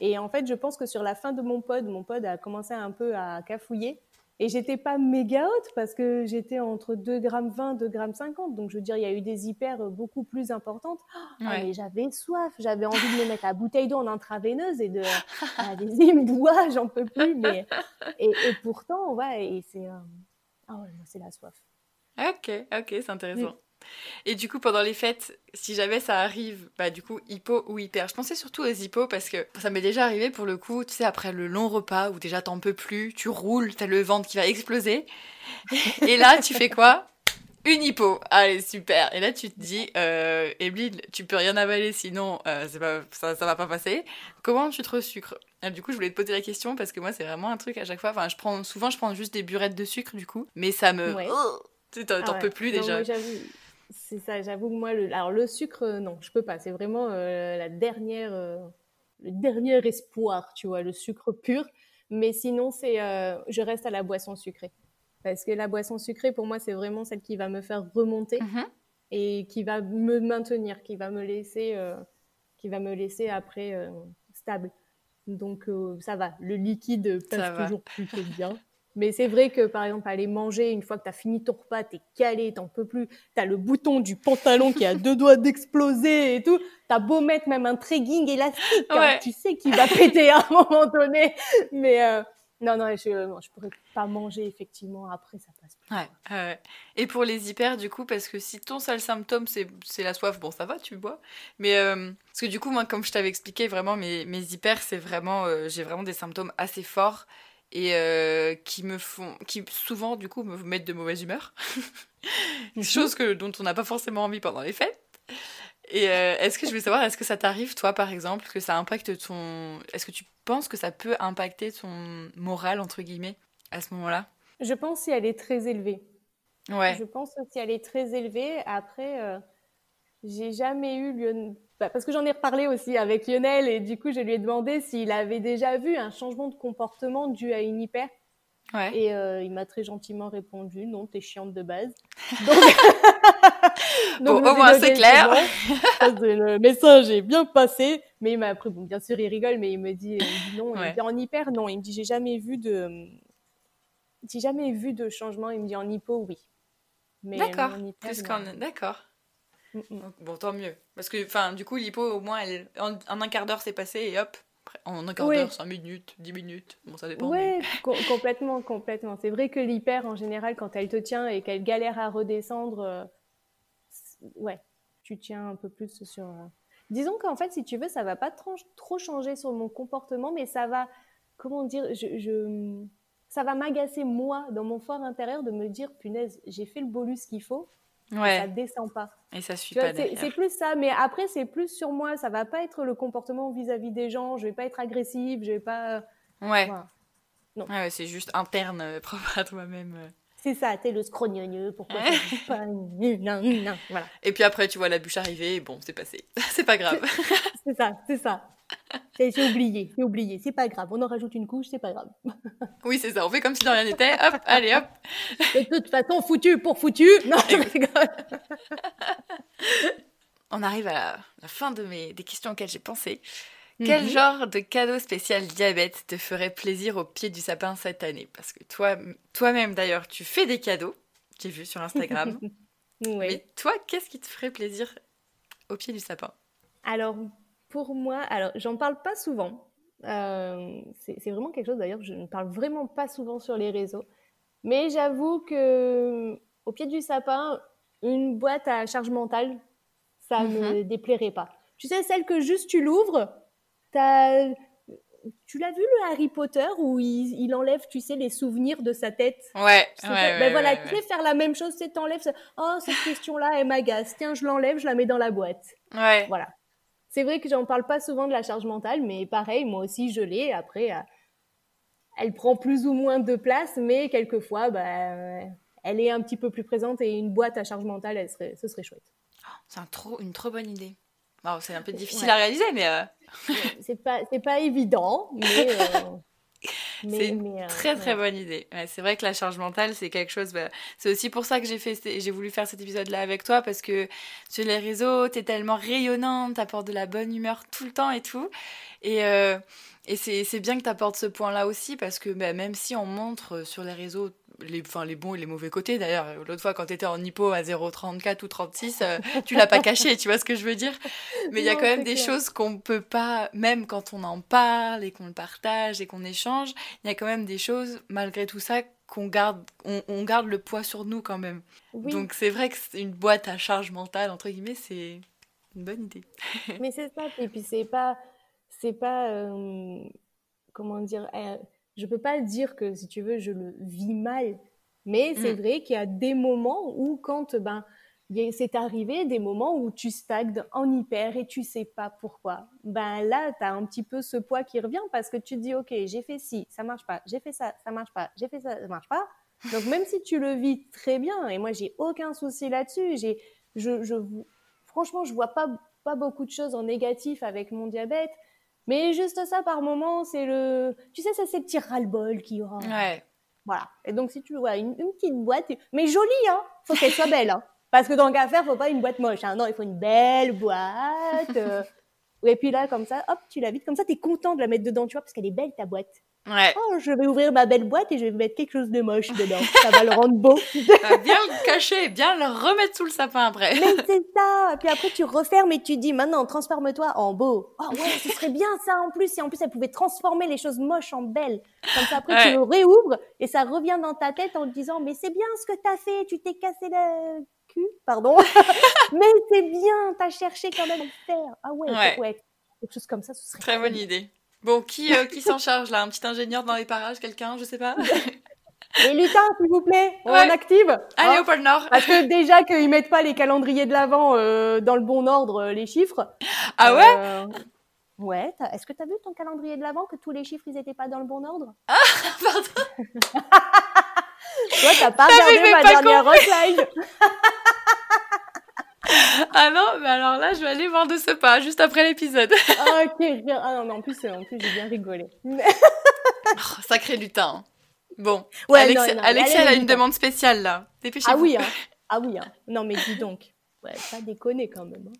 [0.00, 2.38] Et en fait, je pense que sur la fin de mon pod, mon pod a
[2.38, 4.00] commencé un peu à cafouiller.
[4.42, 8.54] Et j'étais pas méga haute parce que j'étais entre 2 grammes 20, 2 grammes 50.
[8.56, 10.98] Donc, je veux dire, il y a eu des hyper beaucoup plus importantes.
[11.14, 12.54] Ah, mais j'avais soif.
[12.58, 15.02] J'avais envie de me mettre la bouteille d'eau en intraveineuse et de,
[15.58, 17.34] allez-y, bois, j'en peux plus.
[17.34, 17.66] Mais,
[18.18, 19.98] et, pourtant, ouais, et c'est, euh,
[20.68, 21.54] ah ouais, c'est la soif.
[22.18, 23.54] Ok, ok, c'est intéressant.
[24.26, 27.78] Et du coup, pendant les fêtes, si jamais ça arrive, bah du coup, hypo ou
[27.78, 28.08] hyper.
[28.08, 30.94] Je pensais surtout aux hypo parce que ça m'est déjà arrivé pour le coup, tu
[30.94, 34.28] sais, après le long repas où déjà t'en peux plus, tu roules, t'as le ventre
[34.28, 35.06] qui va exploser.
[36.06, 37.06] Et là, tu fais quoi?
[37.66, 38.20] Une hypo.
[38.30, 39.14] Allez, super.
[39.14, 40.50] Et là, tu te dis, euh,
[41.12, 44.04] tu peux rien avaler sinon euh, pas, ça, ça va pas passer.
[44.42, 45.34] Comment tu te resucres
[45.68, 47.76] du coup, je voulais te poser la question parce que moi, c'est vraiment un truc
[47.76, 48.10] à chaque fois.
[48.10, 50.94] Enfin, je prends souvent, je prends juste des burettes de sucre du coup, mais ça
[50.94, 51.14] me.
[51.30, 53.02] Oh, tu t'en ah peux plus déjà.
[53.90, 56.58] C'est ça, j'avoue que moi, le, alors le sucre, euh, non, je peux pas.
[56.58, 58.58] C'est vraiment euh, la dernière, euh,
[59.20, 61.64] le dernier espoir, tu vois, le sucre pur.
[62.08, 64.72] Mais sinon, c'est, je reste à la boisson sucrée.
[65.22, 68.38] Parce que la boisson sucrée, pour moi, c'est vraiment celle qui va me faire remonter
[68.38, 68.66] mm-hmm.
[69.12, 71.78] et qui va me maintenir, qui va me laisser,
[72.56, 73.88] qui va me laisser après
[74.34, 74.72] stable.
[75.28, 78.58] Donc ça va, le liquide passe toujours plutôt bien.
[78.96, 81.52] Mais c'est vrai que, par exemple, aller manger, une fois que tu as fini ton
[81.52, 84.94] repas, tu es calé, t'en peux plus, tu as le bouton du pantalon qui a
[84.94, 89.32] deux doigts d'exploser et tout, tu as beau mettre même un tracking élastique, hein, tu
[89.32, 91.34] sais qu'il va péter à un moment donné.
[91.72, 92.22] Mais euh,
[92.60, 95.96] non, non, je ne pourrais pas manger, effectivement, après, ça passe plus.
[96.36, 96.60] Ouais,
[96.96, 100.38] Et pour les hyper, du coup, parce que si ton seul symptôme, c'est la soif,
[100.38, 101.20] bon, ça va, tu bois.
[101.58, 104.82] Mais, euh, parce que du coup, moi, comme je t'avais expliqué, vraiment, mes, mes hyper,
[104.82, 107.26] c'est vraiment, euh, j'ai vraiment des symptômes assez forts
[107.72, 111.54] et euh, qui me font qui souvent du coup me mettent de mauvaise humeur.
[112.82, 115.00] Chose que dont on n'a pas forcément envie pendant les fêtes.
[115.92, 118.60] Et euh, est-ce que je veux savoir est-ce que ça t'arrive toi par exemple que
[118.60, 123.36] ça impacte ton est-ce que tu penses que ça peut impacter ton moral entre guillemets
[123.70, 124.28] à ce moment-là?
[124.60, 126.02] Je pense si elle est très élevée.
[126.68, 126.96] Ouais.
[126.98, 128.58] Je pense si elle est très élevée.
[128.66, 129.38] Après euh,
[130.22, 131.56] j'ai jamais eu lieu
[131.88, 134.80] parce que j'en ai reparlé aussi avec Lionel et du coup je lui ai demandé
[134.80, 138.08] s'il avait déjà vu un changement de comportement dû à une hyper.
[138.72, 138.96] Ouais.
[138.96, 141.92] Et euh, il m'a très gentiment répondu non, t'es chiante de base.
[144.20, 145.32] Donc, bon, au moins c'est clair.
[146.02, 149.72] le message est bien passé, mais il m'a appris, bon, bien sûr il rigole, mais
[149.72, 150.18] il me dit,
[150.56, 153.08] non, il me dit en hyper non, il me dit j'ai jamais vu de,
[154.28, 156.38] j'ai jamais vu de changement, il me dit en hypo oui.
[157.22, 157.76] D'accord.
[158.56, 159.09] D'accord.
[160.20, 160.74] Bon, tant mieux.
[160.94, 164.00] Parce que, enfin, du coup, l'hypo, au moins, elle, en, un quart d'heure, c'est passé
[164.00, 164.36] et hop,
[164.84, 167.28] en un quart d'heure, 5 minutes, 10 minutes, bon, ça dépend.
[167.28, 167.60] Oui,
[168.08, 169.16] complètement, complètement.
[169.16, 172.80] C'est vrai que l'hyper, en général, quand elle te tient et qu'elle galère à redescendre,
[172.80, 173.04] euh,
[174.36, 174.60] ouais,
[175.02, 176.26] tu tiens un peu plus sur.
[176.26, 176.46] Euh,
[176.90, 180.46] disons qu'en fait, si tu veux, ça va pas trop changer sur mon comportement, mais
[180.46, 180.88] ça va,
[181.36, 182.86] comment dire, je, je
[183.30, 186.88] ça va m'agacer moi dans mon fort intérieur de me dire punaise j'ai fait le
[186.88, 187.70] bolus qu'il faut
[188.12, 188.38] ouais.
[188.40, 189.10] ça descend pas.
[189.32, 192.16] Et ça suit pas C'est plus ça, mais après c'est plus sur moi.
[192.16, 194.36] Ça va pas être le comportement vis-à-vis des gens.
[194.36, 195.44] Je vais pas être agressive.
[195.44, 196.02] Je vais pas.
[196.40, 196.68] Ouais.
[197.56, 197.66] Non.
[197.66, 199.94] ouais, c'est juste interne, euh, propre à toi-même.
[199.96, 200.08] Euh.
[200.36, 202.00] C'est ça, t'es le scrogneux, pourquoi
[202.46, 204.06] pas non, non, voilà.
[204.22, 206.24] Et puis après, tu vois la bûche arriver, et bon, c'est passé.
[206.50, 207.00] c'est pas grave.
[207.64, 208.42] c'est ça, c'est ça.
[209.18, 210.88] J'ai oublié, j'ai oublié, c'est pas grave.
[210.90, 212.08] On en rajoute une couche, c'est pas grave.
[212.84, 214.14] oui, c'est ça, on fait comme si de rien n'était.
[214.14, 214.84] Hop, allez, hop.
[215.54, 217.06] De toute façon, foutu pour foutu.
[217.26, 218.08] Non, je rigole.
[220.50, 223.20] on arrive à la, fin de mes, des questions auxquelles j'ai pensé.
[223.84, 224.10] Quel mhm.
[224.10, 228.28] genre de cadeau spécial diabète te ferait plaisir au pied du sapin cette année?
[228.34, 228.96] Parce que toi,
[229.32, 230.94] toi-même d'ailleurs, tu fais des cadeaux,
[231.40, 232.38] j'ai vu sur Instagram.
[233.06, 233.16] oui.
[233.16, 234.94] Mais toi, qu'est-ce qui te ferait plaisir
[235.68, 236.32] au pied du sapin?
[236.84, 237.16] Alors,
[237.70, 239.66] pour moi, alors j'en parle pas souvent.
[240.04, 244.04] Euh, c'est vraiment quelque chose d'ailleurs, je ne parle vraiment pas souvent sur les réseaux.
[244.62, 247.60] Mais j'avoue que au pied du sapin,
[248.02, 249.58] une boîte à charge mentale,
[250.28, 250.84] ça ne me mhm.
[250.84, 251.48] déplairait pas.
[251.78, 253.32] Tu sais, celle que juste tu l'ouvres,
[253.92, 253.98] tu
[255.58, 259.42] l'as vu le Harry Potter où il, enlève, tu sais, les souvenirs de sa tête?
[259.54, 262.22] Ouais, ouais, ben voilà, tu sais faire la même chose, c'est t'enlèves,
[262.58, 265.64] oh, cette question-là, elle m'agace, tiens, je l'enlève, je la mets dans la boîte.
[265.94, 266.26] Ouais.
[266.28, 266.48] Voilà.
[267.10, 270.12] C'est vrai que j'en parle pas souvent de la charge mentale, mais pareil, moi aussi,
[270.12, 270.52] je l'ai.
[270.52, 271.00] Après, euh,
[272.16, 275.42] elle prend plus ou moins de place, mais quelquefois, bah,
[275.82, 278.54] elle est un petit peu plus présente et une boîte à charge mentale, elle serait,
[278.56, 279.02] ce serait chouette.
[279.66, 280.96] c'est un trop, une trop bonne idée.
[281.60, 282.86] c'est un peu difficile à réaliser, mais.
[282.86, 283.02] Euh...
[283.80, 285.76] c'est pas, c'est pas évident, mais.
[285.80, 286.16] Euh,
[287.02, 288.66] c'est une très très bonne idée.
[288.86, 290.52] c'est vrai que la charge mentale, c'est quelque chose.
[290.52, 293.62] Bah, c'est aussi pour ça que j'ai fait, j'ai voulu faire cet épisode-là avec toi
[293.62, 294.08] parce que
[294.48, 298.20] sur les réseaux, t'es tellement rayonnante, t'apportes de la bonne humeur tout le temps et
[298.20, 298.50] tout.
[299.02, 299.24] Et
[300.06, 303.06] et c'est bien que tu apportes ce point-là aussi, parce que bah, même si on
[303.06, 304.30] montre sur les réseaux
[304.68, 307.22] les, enfin, les bons et les mauvais côtés, d'ailleurs, l'autre fois quand tu étais en
[307.22, 310.64] hypo à 0,34 ou 36, euh, tu l'as pas caché, tu vois ce que je
[310.64, 310.92] veux dire
[311.52, 314.40] Mais il y a quand même des choses qu'on peut pas, même quand on en
[314.40, 316.70] parle et qu'on le partage et qu'on échange,
[317.04, 320.60] il y a quand même des choses, malgré tout ça, qu'on garde, on, garde le
[320.60, 321.62] poids sur nous quand même.
[321.94, 325.20] Donc c'est vrai que c'est une boîte à charge mentale, entre guillemets, c'est
[325.74, 326.24] une bonne idée.
[326.80, 328.16] Mais c'est ça, et puis c'est pas
[328.68, 329.48] c'est pas
[330.72, 331.56] comment dire euh,
[332.00, 334.58] je peux pas dire que si tu veux je le vis mal
[335.04, 335.60] mais c'est mmh.
[335.60, 337.84] vrai qu'il y a des moments où quand ben
[338.52, 342.68] c'est arrivé des moments où tu stagnes en hyper et tu sais pas pourquoi.
[342.84, 345.60] Ben là, tu as un petit peu ce poids qui revient parce que tu te
[345.60, 348.48] dis, OK, j'ai fait ci, ça marche pas, j'ai fait ça, ça marche pas, j'ai
[348.48, 349.26] fait ça, ça marche pas.
[349.72, 353.40] Donc même si tu le vis très bien, et moi j'ai aucun souci là-dessus, j'ai,
[353.74, 354.14] je, je,
[354.86, 355.66] franchement, je vois pas,
[356.04, 358.30] pas beaucoup de choses en négatif avec mon diabète.
[358.86, 360.96] Mais juste ça, par moment, c'est le.
[361.12, 362.78] Tu sais, c'est ces petits ras-le-bol qui aura.
[362.78, 363.22] Ouais.
[363.66, 363.88] Voilà.
[364.04, 366.60] Et donc, si tu vois une, une petite boîte, mais jolie, hein.
[366.86, 367.62] Faut qu'elle soit belle, hein.
[367.90, 369.42] Parce que dans le faire, faut pas une boîte moche.
[369.42, 369.56] Hein.
[369.56, 371.56] Non, il faut une belle boîte.
[371.56, 371.82] Euh.
[372.46, 373.84] Et puis là, comme ça, hop, tu la vides.
[373.84, 375.72] Comme ça, tu es content de la mettre dedans, tu vois, parce qu'elle est belle,
[375.76, 376.22] ta boîte.
[376.48, 376.74] Ouais.
[376.76, 379.28] Oh, je vais ouvrir ma belle boîte et je vais mettre quelque chose de moche
[379.28, 379.58] dedans.
[379.82, 380.58] ça va le rendre beau.
[380.74, 383.74] bien le cacher, bien le remettre sous le sapin après.
[383.74, 384.76] Mais c'est ça.
[384.78, 387.76] Puis après, tu refermes et tu dis, maintenant, transforme-toi en beau.
[387.78, 389.36] Oh ouais, ce serait bien ça en plus.
[389.36, 391.60] Et en plus, elle pouvait transformer les choses moches en belles.
[391.94, 394.98] Comme ça, après, tu le réouvres et ça revient dans ta tête en te disant,
[394.98, 396.24] mais c'est bien ce que t'as fait.
[396.26, 398.36] Tu t'es cassé le cul, pardon.
[399.12, 401.54] mais c'est bien, t'as cherché quand même à le faire.
[401.62, 402.18] Ah ouais, ouais.
[402.18, 402.36] ouais.
[402.80, 404.30] Quelque chose comme ça, ce serait Très bonne idée.
[404.62, 406.02] Bon, qui, euh, qui s'en charge là?
[406.02, 407.96] Un petit ingénieur dans les parages, quelqu'un, je sais pas?
[409.04, 410.90] Les lutins, s'il vous plaît, on active.
[411.16, 411.40] Allez hein?
[411.42, 411.86] Au pôle Nord.
[411.90, 415.62] Parce que déjà qu'ils mettent pas les calendriers de l'avant euh, dans le bon ordre,
[415.62, 416.34] euh, les chiffres.
[416.76, 417.46] Ah ouais?
[418.18, 418.52] Ouais.
[418.72, 420.92] Est-ce que tu as vu ton calendrier de l'avant que tous les chiffres ils étaient
[420.94, 421.72] pas dans le bon ordre?
[421.88, 421.94] Ah
[422.42, 422.68] pardon.
[424.80, 426.86] Toi t'as pas regardé ma dernière hotline.
[429.54, 432.52] ah non, mais alors là, je vais aller voir de ce pas, juste après l'épisode.
[432.78, 435.26] ah, ok, Ah non, mais en plus, en plus j'ai bien rigolé.
[435.44, 437.64] oh, sacré lutin.
[438.18, 440.86] Bon, ouais, Alexia, elle a une demande spéciale là.
[441.02, 441.36] Dépêchez-vous.
[441.36, 441.66] Ah oui, hein.
[442.08, 442.38] ah oui.
[442.38, 442.52] Hein.
[442.68, 443.52] Non, mais dis donc.
[443.82, 445.10] Ouais, pas déconner quand même.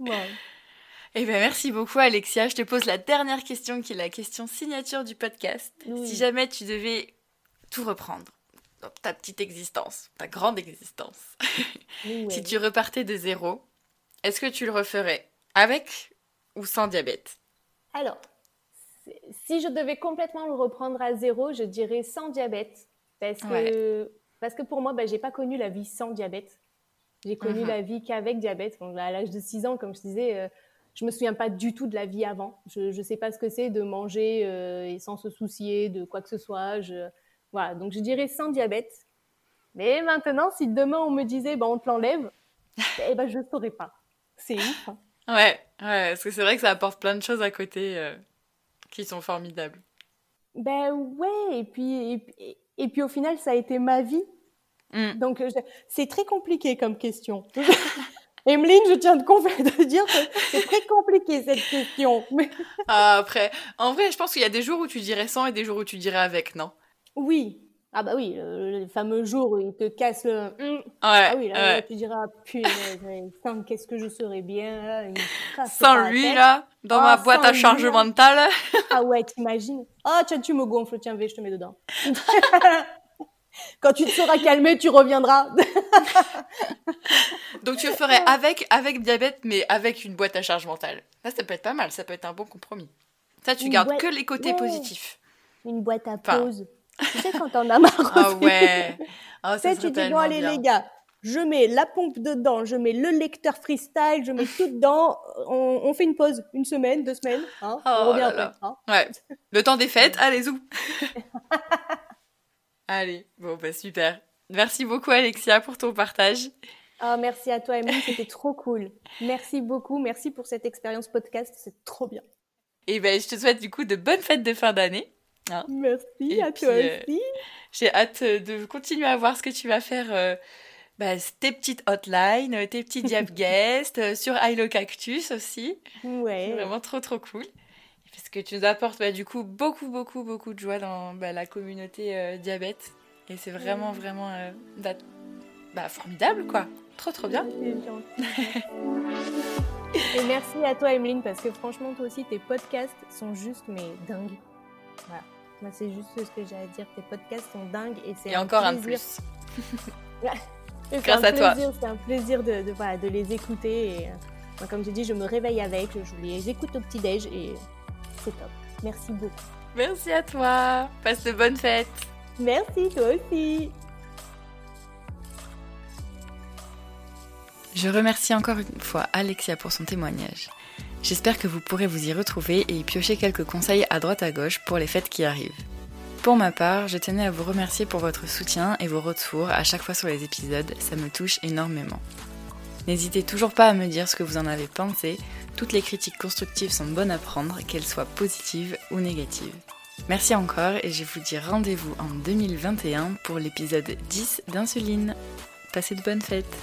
[0.00, 0.14] Hein.
[1.14, 2.48] Eh bien, merci beaucoup, Alexia.
[2.48, 5.72] Je te pose la dernière question qui est la question signature du podcast.
[6.04, 7.14] Si jamais tu devais
[7.70, 8.24] tout reprendre,
[9.02, 11.36] ta petite existence, ta grande existence,
[12.28, 13.62] si tu repartais de zéro,
[14.22, 16.14] est-ce que tu le referais avec
[16.56, 17.38] ou sans diabète?
[17.92, 18.18] Alors,
[19.46, 22.88] si je devais complètement le reprendre à zéro, je dirais sans diabète.
[23.20, 26.60] Parce que, parce que pour moi, bah, j'ai pas connu la vie sans diabète.
[27.24, 27.68] J'ai connu mhm.
[27.68, 28.78] la vie qu'avec diabète.
[28.80, 30.48] à l'âge de 6 ans, comme je disais, euh,
[30.94, 32.60] je me souviens pas du tout de la vie avant.
[32.66, 36.04] Je ne sais pas ce que c'est de manger euh, et sans se soucier de
[36.04, 36.80] quoi que ce soit.
[36.80, 37.08] Je,
[37.54, 38.92] voilà, donc je dirais sans diabète.
[39.76, 42.30] Mais maintenant, si demain on me disait, bah, on te l'enlève,
[43.08, 43.94] eh ben, je ne saurais pas.
[44.36, 44.88] C'est ouf.
[44.88, 44.98] Hein.
[45.28, 48.16] Ouais, ouais, parce que c'est vrai que ça apporte plein de choses à côté euh,
[48.90, 49.80] qui sont formidables.
[50.56, 52.24] Ben ouais, et puis,
[52.76, 54.24] et, puis au final, ça a été ma vie.
[54.92, 55.12] Mm.
[55.14, 55.40] Donc
[55.86, 57.44] c'est très compliqué comme question.
[58.46, 59.22] Emeline, je tiens de,
[59.78, 62.24] de dire que c'est très compliqué cette question.
[62.88, 65.46] Ah, après, en vrai, je pense qu'il y a des jours où tu dirais sans
[65.46, 66.72] et des jours où tu dirais avec, non?
[67.16, 67.60] Oui.
[67.96, 70.50] Ah bah oui, le, fameux jour où il te casse le...
[70.58, 70.82] Hum.
[71.00, 72.98] ah oui, là, tu diras, punaise,
[73.68, 75.12] qu'est-ce que je serais bien,
[75.64, 78.50] Sans lui, là, dans ma ah, boîte à chargement mental.
[78.90, 81.76] ah ouais, t'imagines Ah tiens, tu me gonfles, tiens, vais, je te mets dedans.
[83.80, 85.50] Quand tu te seras calmé, tu reviendras.
[87.62, 91.00] Donc tu le ferais avec, avec diabète, mais avec une boîte à charge mentale.
[91.22, 92.88] Là, ça peut être pas mal, ça peut être un bon compromis.
[93.44, 95.20] Ça, tu gardes que les côtés positifs.
[95.64, 96.66] Une boîte à pause.
[96.98, 98.12] Tu sais, quand on a marre.
[98.14, 98.96] Ah ouais.
[99.44, 100.84] Oh, ça tu dis, bon, allez, les gars,
[101.24, 105.18] je mets la pompe dedans, je mets le lecteur freestyle, je mets tout dedans.
[105.46, 107.42] On, fait une pause, une semaine, deux semaines.
[107.62, 108.50] Hein, on oh revient après.
[108.62, 108.76] Hein.
[108.88, 109.08] ouais.
[109.50, 110.58] Le temps des fêtes, allez, zou.
[112.88, 114.20] allez, bon, bah super.
[114.50, 116.50] Merci beaucoup, Alexia, pour ton partage.
[117.02, 118.90] Oh, merci à toi, Emily, c'était trop cool.
[119.20, 122.22] Merci beaucoup, merci pour cette expérience podcast, c'est trop bien.
[122.86, 125.10] Et ben, je te souhaite du coup de bonnes fêtes de fin d'année.
[125.50, 125.64] Hein.
[125.68, 127.20] Merci à toi euh, aussi.
[127.72, 130.06] J'ai hâte de continuer à voir ce que tu vas faire.
[130.10, 130.36] Euh,
[130.98, 135.76] bah, tes petites hotlines, tes petits diab guests, euh, sur Hilo Cactus aussi.
[136.04, 136.52] Ouais.
[136.52, 137.44] Vraiment trop trop cool.
[138.12, 141.32] Parce que tu nous apportes bah, du coup beaucoup, beaucoup, beaucoup de joie dans bah,
[141.32, 142.92] la communauté euh, diabète.
[143.28, 144.52] Et c'est vraiment, vraiment euh,
[145.74, 146.66] bah, formidable, quoi.
[146.96, 147.44] Trop, trop bien.
[149.94, 153.82] Et merci à toi, Emeline, parce que franchement, toi aussi, tes podcasts sont juste, mais
[154.06, 154.36] dingues.
[155.08, 155.22] Voilà.
[155.64, 156.84] Moi, c'est juste ce que j'ai à dire.
[156.94, 158.32] Tes podcasts sont dingues et c'est.
[158.32, 159.16] Et encore un plus.
[160.92, 161.54] Grâce à toi.
[161.54, 164.02] C'est un plaisir de, de, les écouter.
[164.02, 167.54] Et, euh, comme je dis, je me réveille avec, je les écoute au petit-déj et
[168.22, 168.50] c'est top.
[168.82, 169.32] Merci beaucoup.
[169.74, 170.90] Merci à toi.
[171.02, 171.88] Passe de bonnes fêtes.
[172.38, 173.70] Merci, toi aussi.
[177.74, 180.50] Je remercie encore une fois Alexia pour son témoignage.
[181.04, 184.32] J'espère que vous pourrez vous y retrouver et y piocher quelques conseils à droite à
[184.32, 185.52] gauche pour les fêtes qui arrivent.
[186.22, 189.62] Pour ma part, je tenais à vous remercier pour votre soutien et vos retours à
[189.64, 192.00] chaque fois sur les épisodes, ça me touche énormément.
[192.88, 195.18] N'hésitez toujours pas à me dire ce que vous en avez pensé,
[195.56, 199.54] toutes les critiques constructives sont bonnes à prendre, qu'elles soient positives ou négatives.
[200.08, 205.14] Merci encore et je vous dis rendez-vous en 2021 pour l'épisode 10 d'Insuline.
[205.74, 206.56] Passez de bonnes fêtes